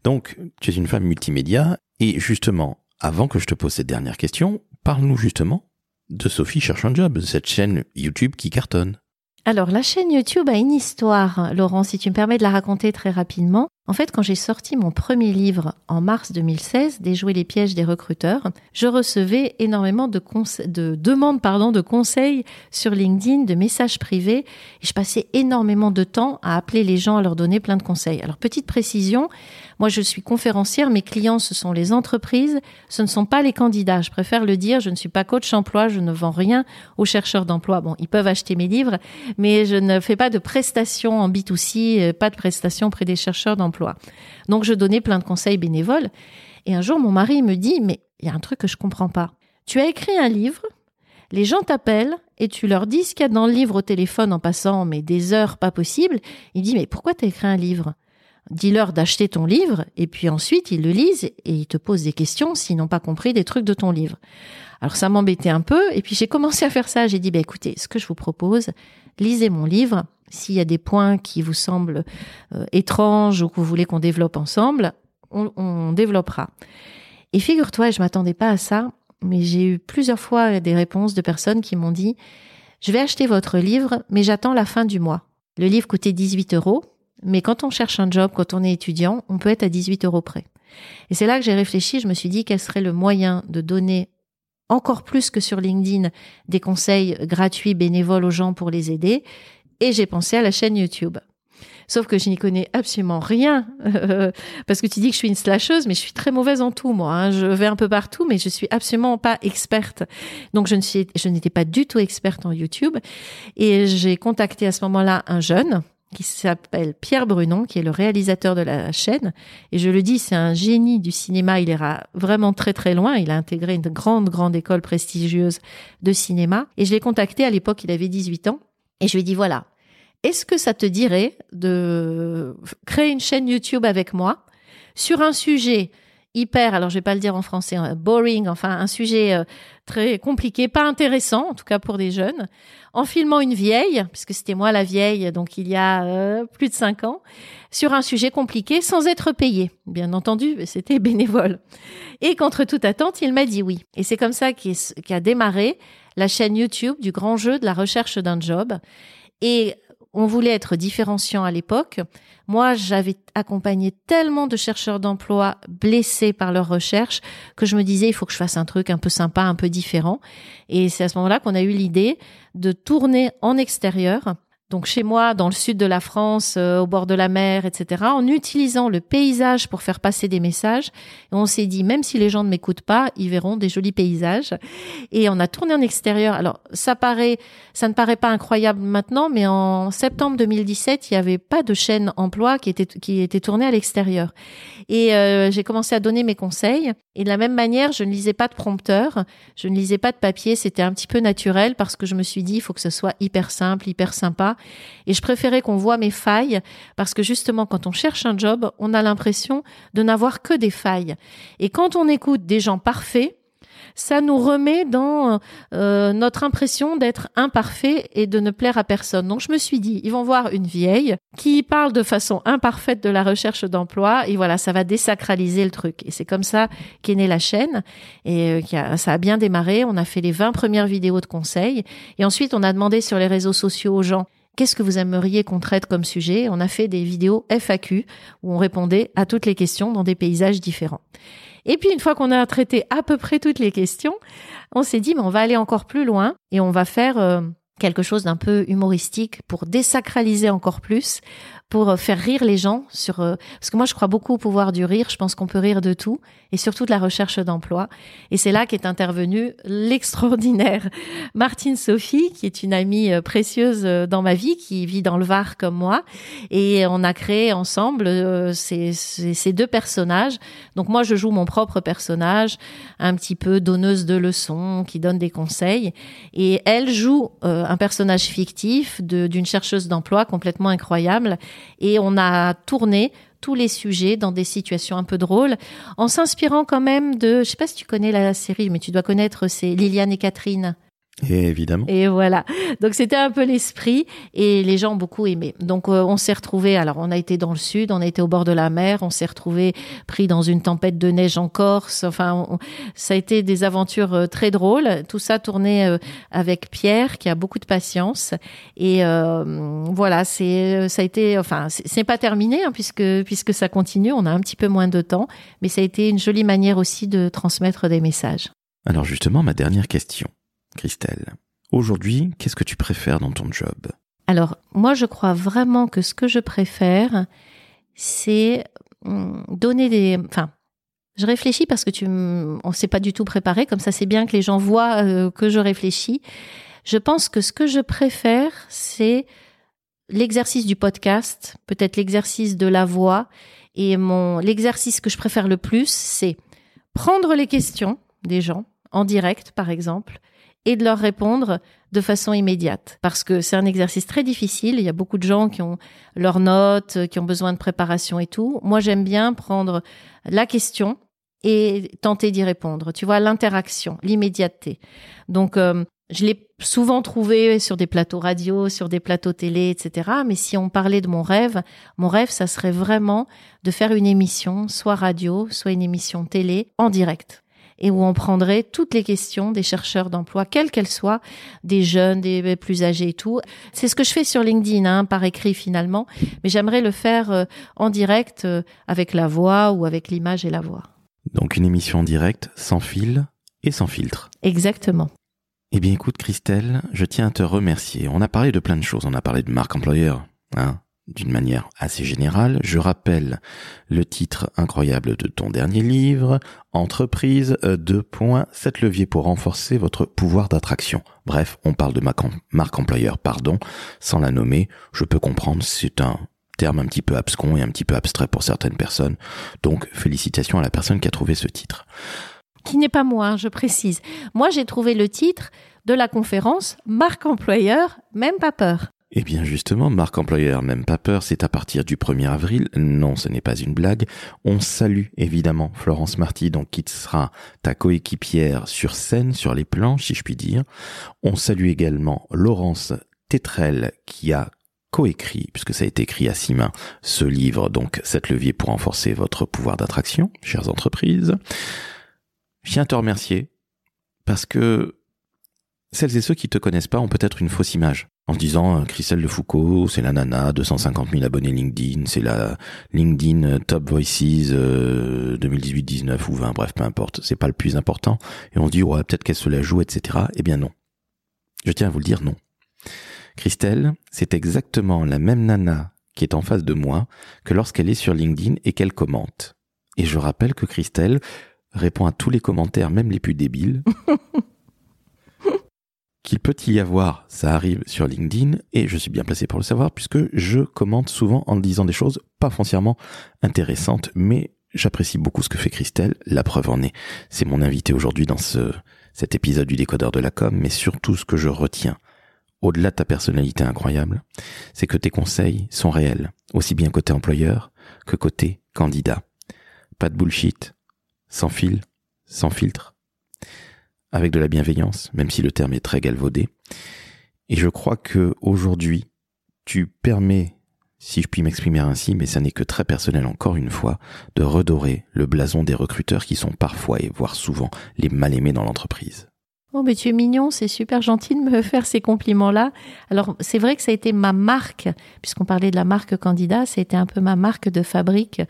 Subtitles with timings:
[0.04, 4.16] Donc, tu es une femme multimédia, et justement, avant que je te pose cette dernière
[4.16, 5.68] question, parle-nous justement
[6.10, 8.98] de Sophie cherche un job, cette chaîne YouTube qui cartonne.
[9.44, 12.92] Alors, la chaîne YouTube a une histoire, Laurent, si tu me permets de la raconter
[12.92, 13.68] très rapidement.
[13.88, 17.82] En fait, quand j'ai sorti mon premier livre en mars 2016, Déjouer les pièges des
[17.82, 20.22] recruteurs, je recevais énormément de,
[20.66, 24.44] de demandes pardon, de conseils sur LinkedIn, de messages privés,
[24.82, 27.82] et je passais énormément de temps à appeler les gens, à leur donner plein de
[27.82, 28.22] conseils.
[28.22, 29.28] Alors, petite précision,
[29.80, 33.52] moi je suis conférencière, mes clients ce sont les entreprises, ce ne sont pas les
[33.52, 34.00] candidats.
[34.00, 36.64] Je préfère le dire, je ne suis pas coach emploi, je ne vends rien
[36.98, 37.80] aux chercheurs d'emploi.
[37.80, 38.98] Bon, ils peuvent acheter mes livres,
[39.38, 43.16] mais je ne fais pas de prestations en B2C, euh, pas de prestations auprès des
[43.16, 43.71] chercheurs d'emploi
[44.48, 46.10] donc je donnais plein de conseils bénévoles.
[46.66, 48.76] Et un jour, mon mari me dit, mais il y a un truc que je
[48.76, 49.32] comprends pas.
[49.66, 50.62] Tu as écrit un livre,
[51.32, 53.82] les gens t'appellent et tu leur dis ce qu'il y a dans le livre au
[53.82, 56.20] téléphone en passant mais des heures pas possibles.
[56.54, 57.94] Il dit, mais pourquoi tu as écrit un livre?
[58.50, 62.12] Dis-leur d'acheter ton livre et puis ensuite ils le lisent et ils te posent des
[62.12, 64.16] questions s'ils n'ont pas compris des trucs de ton livre.
[64.80, 67.06] Alors ça m'embêtait un peu et puis j'ai commencé à faire ça.
[67.06, 68.70] J'ai dit, bah, écoutez, ce que je vous propose,
[69.20, 72.04] lisez mon livre s'il y a des points qui vous semblent
[72.54, 74.94] euh, étranges ou que vous voulez qu'on développe ensemble,
[75.30, 76.50] on, développera.
[77.32, 81.22] Et figure-toi, je m'attendais pas à ça, mais j'ai eu plusieurs fois des réponses de
[81.22, 82.16] personnes qui m'ont dit
[82.80, 85.22] Je vais acheter votre livre, mais j'attends la fin du mois.
[85.56, 86.84] Le livre coûtait 18 euros,
[87.22, 90.04] mais quand on cherche un job, quand on est étudiant, on peut être à 18
[90.04, 90.44] euros près.
[91.10, 93.60] Et c'est là que j'ai réfléchi, je me suis dit quel serait le moyen de
[93.60, 94.08] donner
[94.68, 96.10] encore plus que sur LinkedIn
[96.48, 99.22] des conseils gratuits bénévoles aux gens pour les aider?
[99.82, 101.18] Et j'ai pensé à la chaîne YouTube.
[101.88, 103.66] Sauf que je n'y connais absolument rien,
[104.66, 106.70] parce que tu dis que je suis une slasheuse, mais je suis très mauvaise en
[106.70, 107.12] tout, moi.
[107.12, 107.30] Hein.
[107.32, 110.04] Je vais un peu partout, mais je suis absolument pas experte.
[110.54, 112.96] Donc je ne suis, je n'étais pas du tout experte en YouTube,
[113.56, 115.82] et j'ai contacté à ce moment-là un jeune
[116.14, 119.32] qui s'appelle Pierre Brunon, qui est le réalisateur de la chaîne.
[119.72, 121.60] Et je le dis, c'est un génie du cinéma.
[121.60, 123.16] Il ira vraiment très très loin.
[123.16, 125.58] Il a intégré une grande grande école prestigieuse
[126.02, 126.66] de cinéma.
[126.76, 128.60] Et je l'ai contacté à l'époque, il avait 18 ans.
[129.00, 129.64] Et je lui ai dit, voilà,
[130.22, 134.44] est-ce que ça te dirait de créer une chaîne YouTube avec moi
[134.94, 135.90] sur un sujet
[136.34, 139.44] hyper, alors je vais pas le dire en français, hein, boring, enfin un sujet euh,
[139.84, 142.48] très compliqué, pas intéressant, en tout cas pour des jeunes,
[142.94, 146.68] en filmant une vieille, puisque c'était moi la vieille, donc il y a euh, plus
[146.68, 147.22] de cinq ans,
[147.70, 149.70] sur un sujet compliqué sans être payé.
[149.86, 151.58] Bien entendu, c'était bénévole.
[152.20, 153.84] Et contre toute attente, il m'a dit oui.
[153.96, 155.78] Et c'est comme ça qu'a démarré
[156.16, 158.74] la chaîne YouTube du grand jeu de la recherche d'un job.
[159.40, 159.74] Et
[160.14, 162.00] on voulait être différenciant à l'époque.
[162.46, 167.20] Moi, j'avais accompagné tellement de chercheurs d'emploi blessés par leur recherche
[167.56, 169.54] que je me disais, il faut que je fasse un truc un peu sympa, un
[169.54, 170.20] peu différent.
[170.68, 172.18] Et c'est à ce moment-là qu'on a eu l'idée
[172.54, 174.34] de tourner en extérieur
[174.72, 177.66] donc chez moi, dans le sud de la France, euh, au bord de la mer,
[177.66, 180.88] etc., en utilisant le paysage pour faire passer des messages.
[181.30, 184.54] On s'est dit, même si les gens ne m'écoutent pas, ils verront des jolis paysages.
[185.12, 186.34] Et on a tourné en extérieur.
[186.34, 187.36] Alors, ça paraît,
[187.74, 191.74] ça ne paraît pas incroyable maintenant, mais en septembre 2017, il n'y avait pas de
[191.74, 194.32] chaîne emploi qui était, qui était tournée à l'extérieur.
[194.88, 196.92] Et euh, j'ai commencé à donner mes conseils.
[197.14, 199.24] Et de la même manière, je ne lisais pas de prompteur,
[199.54, 200.56] je ne lisais pas de papier.
[200.56, 202.88] C'était un petit peu naturel parce que je me suis dit, il faut que ce
[202.88, 204.56] soit hyper simple, hyper sympa.
[205.06, 206.60] Et je préférais qu'on voit mes failles
[206.96, 209.62] parce que justement, quand on cherche un job, on a l'impression
[209.94, 211.16] de n'avoir que des failles.
[211.58, 213.36] Et quand on écoute des gens parfaits,
[213.94, 215.40] ça nous remet dans
[215.74, 219.28] euh, notre impression d'être imparfait et de ne plaire à personne.
[219.28, 223.02] Donc je me suis dit, ils vont voir une vieille qui parle de façon imparfaite
[223.02, 226.02] de la recherche d'emploi et voilà, ça va désacraliser le truc.
[226.04, 226.68] Et c'est comme ça
[227.02, 227.82] qu'est née la chaîne
[228.24, 229.84] et euh, ça a bien démarré.
[229.84, 231.84] On a fait les 20 premières vidéos de conseils
[232.18, 235.44] et ensuite on a demandé sur les réseaux sociaux aux gens Qu'est-ce que vous aimeriez
[235.44, 236.48] qu'on traite comme sujet?
[236.50, 238.04] On a fait des vidéos FAQ
[238.42, 241.00] où on répondait à toutes les questions dans des paysages différents.
[241.64, 244.14] Et puis une fois qu'on a traité à peu près toutes les questions,
[244.74, 247.40] on s'est dit mais on va aller encore plus loin et on va faire euh,
[247.78, 251.20] quelque chose d'un peu humoristique pour désacraliser encore plus,
[251.72, 254.36] pour euh, faire rire les gens sur euh, parce que moi je crois beaucoup au
[254.36, 256.20] pouvoir du rire, je pense qu'on peut rire de tout
[256.52, 257.88] et surtout de la recherche d'emploi.
[258.30, 260.90] Et c'est là qu'est intervenue l'extraordinaire
[261.34, 265.24] Martine Sophie qui est une amie euh, précieuse dans ma vie qui vit dans le
[265.24, 266.02] Var comme moi.
[266.50, 270.36] Et on a créé ensemble ces, ces, deux personnages.
[270.76, 272.58] Donc moi je joue mon propre personnage,
[272.98, 275.94] un petit peu donneuse de leçons qui donne des conseils.
[276.34, 281.38] Et elle joue un personnage fictif d'une chercheuse d'emploi complètement incroyable
[281.80, 285.56] et on a tourné tous les sujets dans des situations un peu drôles,
[285.96, 288.90] en s'inspirant quand même de, je sais pas si tu connais la série, mais tu
[288.92, 290.76] dois connaître, c'est Liliane et Catherine.
[291.28, 291.84] Et évidemment.
[291.88, 292.44] Et voilà.
[292.80, 295.54] Donc c'était un peu l'esprit et les gens ont beaucoup aimé.
[295.60, 296.76] Donc euh, on s'est retrouvé.
[296.76, 299.00] Alors on a été dans le sud, on a été au bord de la mer,
[299.02, 299.74] on s'est retrouvé
[300.06, 302.04] pris dans une tempête de neige en Corse.
[302.04, 302.58] Enfin,
[302.94, 305.02] ça a été des aventures euh, très drôles.
[305.06, 305.98] Tout ça tourné euh,
[306.30, 308.32] avec Pierre qui a beaucoup de patience.
[308.76, 311.38] Et voilà, c'est ça a été.
[311.38, 314.12] Enfin, c'est pas terminé hein, puisque puisque ça continue.
[314.12, 315.28] On a un petit peu moins de temps,
[315.60, 318.50] mais ça a été une jolie manière aussi de transmettre des messages.
[318.86, 320.28] Alors justement, ma dernière question.
[320.76, 321.34] Christelle,
[321.70, 323.92] aujourd'hui, qu'est-ce que tu préfères dans ton job?
[324.26, 327.26] Alors, moi, je crois vraiment que ce que je préfère,
[327.94, 328.64] c'est
[329.04, 330.18] hum, donner des...
[330.28, 330.50] Enfin,
[331.16, 334.26] je réfléchis parce que tu, on s'est pas du tout préparé, comme ça c'est bien
[334.26, 336.22] que les gens voient euh, que je réfléchis.
[336.84, 339.26] Je pense que ce que je préfère, c'est
[340.08, 343.28] l'exercice du podcast, peut-être l'exercice de la voix,
[343.74, 346.36] et mon l'exercice que je préfère le plus, c'est
[346.94, 350.18] prendre les questions des gens en direct, par exemple,
[350.64, 351.60] et de leur répondre
[351.92, 352.98] de façon immédiate.
[353.02, 354.76] Parce que c'est un exercice très difficile.
[354.78, 355.78] Il y a beaucoup de gens qui ont
[356.16, 358.60] leurs notes, qui ont besoin de préparation et tout.
[358.62, 359.82] Moi, j'aime bien prendre
[360.24, 360.96] la question
[361.44, 362.92] et tenter d'y répondre.
[362.92, 364.78] Tu vois, l'interaction, l'immédiateté.
[365.28, 370.10] Donc, euh, je l'ai souvent trouvé sur des plateaux radio, sur des plateaux télé, etc.
[370.26, 371.62] Mais si on parlait de mon rêve,
[371.96, 373.26] mon rêve, ça serait vraiment
[373.64, 377.41] de faire une émission, soit radio, soit une émission télé, en direct
[377.82, 381.20] et où on prendrait toutes les questions des chercheurs d'emploi, quelles qu'elles soient,
[381.64, 383.40] des jeunes, des plus âgés et tout.
[383.72, 386.06] C'est ce que je fais sur LinkedIn, hein, par écrit finalement,
[386.42, 387.44] mais j'aimerais le faire euh,
[387.76, 390.84] en direct euh, avec la voix ou avec l'image et la voix.
[391.34, 393.26] Donc une émission en direct, sans fil
[393.62, 394.30] et sans filtre.
[394.42, 395.10] Exactement.
[395.72, 398.08] Eh bien écoute Christelle, je tiens à te remercier.
[398.08, 400.80] On a parlé de plein de choses, on a parlé de marque employeur, hein,
[401.14, 403.40] d'une manière assez générale, je rappelle
[403.88, 406.40] le titre incroyable de ton dernier livre,
[406.72, 408.02] Entreprise 2.
[408.52, 411.02] 7 leviers pour renforcer votre pouvoir d'attraction.
[411.26, 413.58] Bref, on parle de marque employeur, pardon,
[414.00, 414.68] sans la nommer.
[414.92, 416.18] Je peux comprendre, c'est un
[416.58, 419.16] terme un petit peu abscon et un petit peu abstrait pour certaines personnes.
[419.62, 421.86] Donc, félicitations à la personne qui a trouvé ce titre.
[422.64, 424.00] Qui n'est pas moi, hein, je précise.
[424.34, 425.50] Moi, j'ai trouvé le titre
[425.84, 428.92] de la conférence Marque employeur, même pas peur.
[429.14, 432.68] Eh bien justement, marque employeur, même pas peur, c'est à partir du 1er avril.
[432.74, 434.06] Non, ce n'est pas une blague.
[434.42, 440.06] On salue évidemment Florence Marty, donc qui sera ta coéquipière sur scène, sur les planches,
[440.06, 440.64] si je puis dire.
[441.22, 442.94] On salue également Laurence
[443.28, 444.50] Tétrel, qui a
[444.90, 446.72] coécrit, puisque ça a été écrit à six mains,
[447.02, 451.36] ce livre, donc Sept leviers pour renforcer votre pouvoir d'attraction, chères entreprises.
[452.62, 453.50] Je tiens à te remercier,
[454.24, 454.96] parce que
[455.92, 458.80] celles et ceux qui te connaissent pas ont peut-être une fausse image en se disant
[458.80, 462.56] euh, Christelle de Foucault, c'est la nana, 250 000 abonnés LinkedIn, c'est la
[462.92, 468.18] LinkedIn Top Voices 2018-19 euh, ou 20, bref, peu importe, c'est pas le plus important.
[468.54, 470.26] Et on se dit ouais, peut-être qu'elle se la joue, etc.
[470.36, 470.70] Eh bien non.
[471.64, 472.34] Je tiens à vous le dire non.
[473.36, 477.06] Christelle, c'est exactement la même nana qui est en face de moi
[477.44, 479.56] que lorsqu'elle est sur LinkedIn et qu'elle commente.
[479.96, 481.20] Et je rappelle que Christelle
[481.72, 483.82] répond à tous les commentaires, même les plus débiles.
[486.22, 489.64] qu'il peut y avoir, ça arrive sur LinkedIn, et je suis bien placé pour le
[489.64, 492.96] savoir, puisque je commente souvent en disant des choses pas foncièrement
[493.42, 496.92] intéressantes, mais j'apprécie beaucoup ce que fait Christelle, la preuve en est.
[497.28, 498.72] C'est mon invité aujourd'hui dans ce,
[499.12, 501.98] cet épisode du décodeur de la com, mais surtout ce que je retiens,
[502.60, 504.22] au-delà de ta personnalité incroyable,
[504.72, 507.72] c'est que tes conseils sont réels, aussi bien côté employeur
[508.06, 509.22] que côté candidat.
[509.98, 510.74] Pas de bullshit,
[511.28, 511.80] sans fil,
[512.26, 512.91] sans filtre,
[514.12, 516.48] avec de la bienveillance, même si le terme est très galvaudé.
[517.48, 519.06] Et je crois que aujourd'hui,
[519.64, 520.56] tu permets,
[520.98, 523.98] si je puis m'exprimer ainsi, mais ça n'est que très personnel encore une fois,
[524.36, 528.52] de redorer le blason des recruteurs qui sont parfois et voire souvent les mal aimés
[528.52, 529.28] dans l'entreprise.
[529.74, 532.72] Oh, mais tu es mignon, c'est super gentil de me faire ces compliments-là.
[533.08, 534.88] Alors, c'est vrai que ça a été ma marque,
[535.22, 538.42] puisqu'on parlait de la marque candidat, ça a été un peu ma marque de fabrique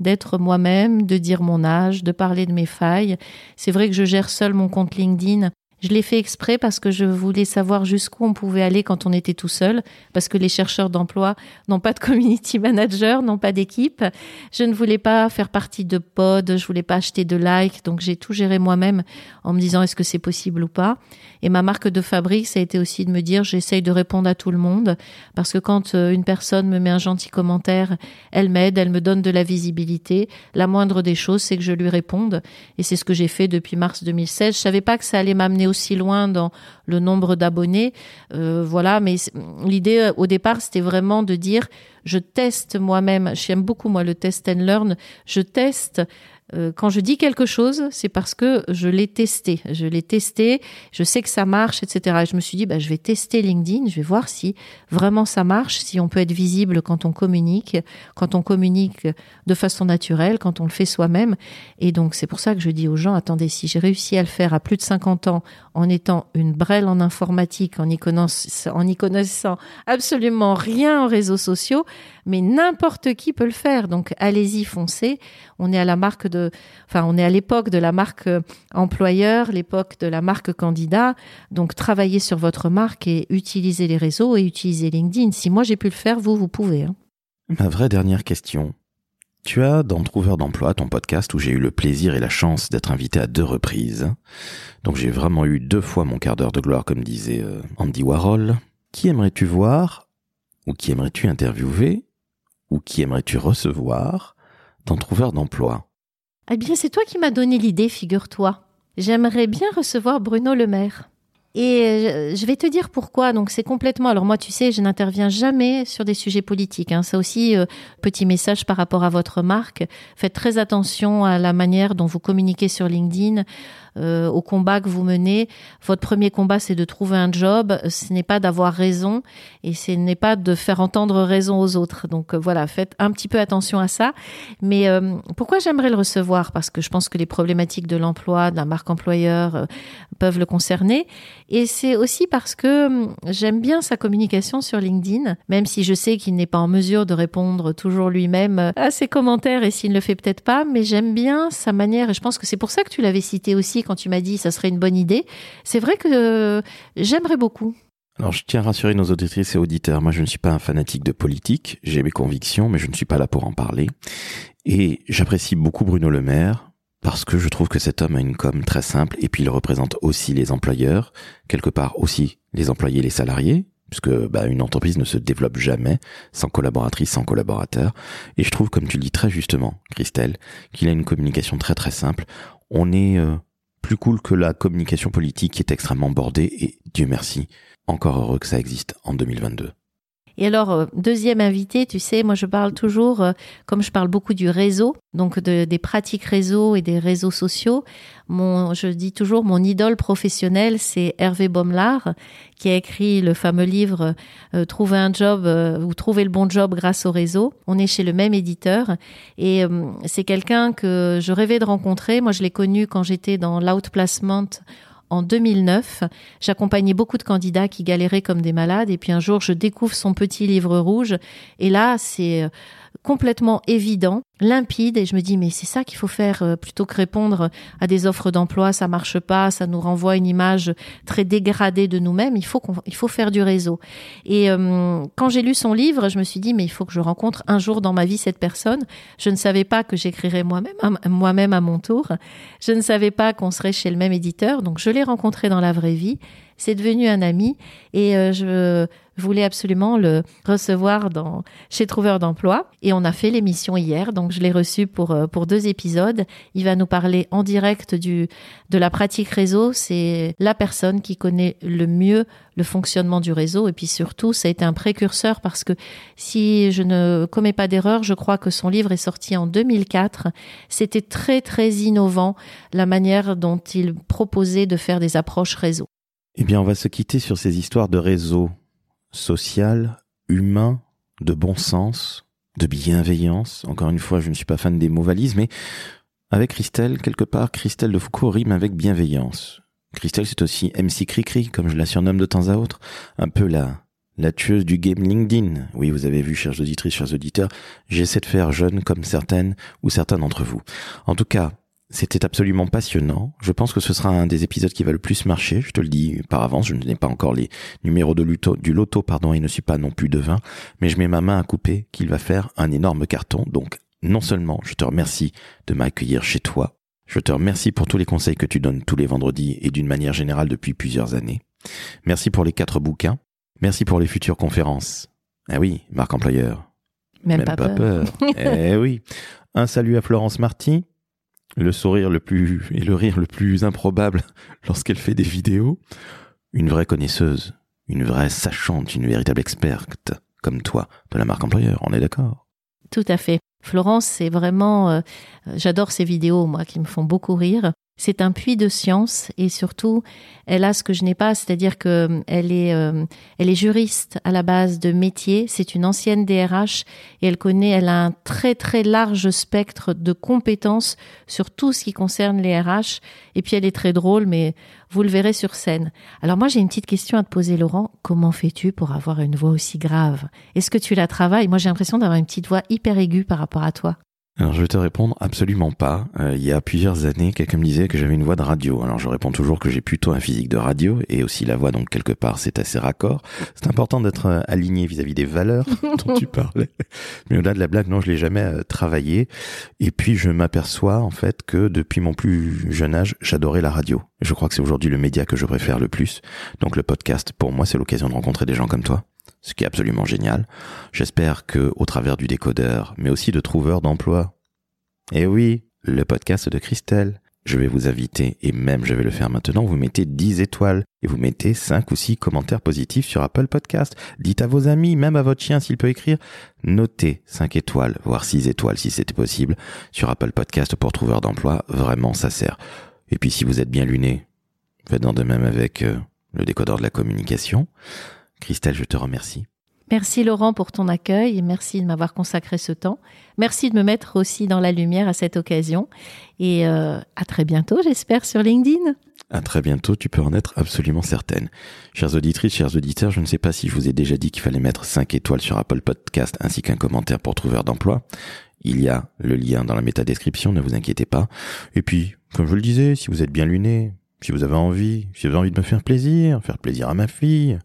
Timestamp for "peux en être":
440.08-440.54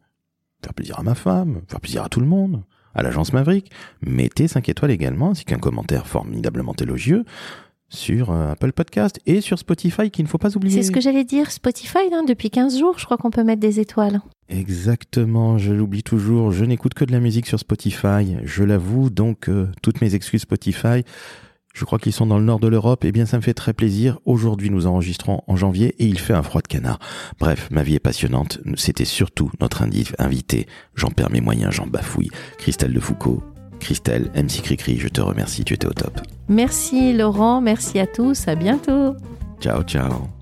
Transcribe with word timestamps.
faire 0.68 0.74
plaisir 0.74 1.00
à 1.00 1.04
ma 1.04 1.16
femme, 1.16 1.62
faire 1.70 1.80
plaisir 1.80 2.04
à 2.04 2.10
tout 2.10 2.20
le 2.20 2.26
monde, 2.26 2.62
à 2.94 3.02
l'agence 3.02 3.32
Maverick, 3.32 3.72
mettez 4.02 4.50
5 4.50 4.68
étoiles 4.68 4.92
également, 4.92 5.30
ainsi 5.32 5.46
qu'un 5.46 5.60
commentaire 5.60 6.08
formidablement 6.08 6.74
élogieux 6.74 7.24
sur 7.90 8.32
euh, 8.32 8.52
Apple 8.52 8.74
Podcast 8.74 9.22
et 9.26 9.40
sur 9.40 9.58
Spotify 9.58 10.12
qu'il 10.12 10.26
ne 10.26 10.30
faut 10.30 10.38
pas 10.38 10.58
oublier. 10.58 10.82
C'est 10.82 10.88
ce 10.88 10.92
que 10.92 11.00
j'allais 11.00 11.24
dire, 11.24 11.52
Spotify, 11.52 12.00
hein, 12.12 12.24
depuis 12.28 12.50
15 12.50 12.80
jours, 12.80 13.00
je 13.00 13.06
crois 13.06 13.16
qu'on 13.16 13.30
peut 13.30 13.46
mettre 13.46 13.62
des 13.62 13.80
étoiles. 13.80 14.20
Exactement, 14.50 15.58
je 15.58 15.72
l'oublie 15.72 16.04
toujours, 16.04 16.52
je 16.52 16.66
n'écoute 16.66 16.96
que 16.96 17.06
de 17.06 17.14
la 17.14 17.22
musique 17.22 17.48
sur 17.48 17.60
Spotify, 17.60 18.36
je 18.44 18.64
l'avoue, 18.66 19.10
donc 19.10 19.48
euh, 19.48 19.70
toutes 19.82 20.02
mes 20.02 20.16
excuses 20.16 20.42
Spotify. 20.42 21.04
Je 21.78 21.86
crois 21.86 22.00
qu'ils 22.00 22.12
sont 22.12 22.26
dans 22.26 22.40
le 22.40 22.44
nord 22.44 22.60
de 22.60 22.68
l'Europe. 22.68 23.06
Eh 23.06 23.12
bien, 23.12 23.28
ça 23.28 23.38
me 23.38 23.44
fait 23.44 23.54
très 23.54 23.72
plaisir. 23.72 24.18
Aujourd'hui, 24.26 24.72
nous 24.72 24.88
enregistrons 24.88 25.44
en 25.46 25.56
janvier 25.56 25.94
et 26.00 26.08
il 26.08 26.18
fait 26.18 26.34
un 26.34 26.42
froid 26.42 26.62
de 26.62 26.68
canard. 26.68 26.98
Bref, 27.40 27.68
ma 27.70 27.84
vie 27.84 27.94
est 27.94 28.00
passionnante. 28.00 28.60
C'était 28.76 29.06
surtout 29.06 29.52
notre 29.62 29.84
invité. 30.18 30.66
J'en 30.96 31.12
perds 31.12 31.30
mes 31.30 31.40
moyens, 31.40 31.76
j'en 31.76 31.86
bafouille. 31.86 32.32
Christelle 32.58 32.94
de 32.94 33.00
Foucault. 33.00 33.44
Christelle, 33.80 34.32
MC 34.34 34.64
Cricri, 34.64 34.98
je 34.98 35.08
te 35.08 35.22
remercie, 35.22 35.64
tu 35.64 35.76
étais 35.76 35.86
au 35.86 35.94
top. 35.94 36.20
Merci 36.50 37.14
Laurent, 37.14 37.62
merci 37.62 38.00
à 38.00 38.08
tous, 38.08 38.48
à 38.48 38.56
bientôt. 38.56 39.16
Ciao, 39.62 39.84
ciao. 39.84 40.37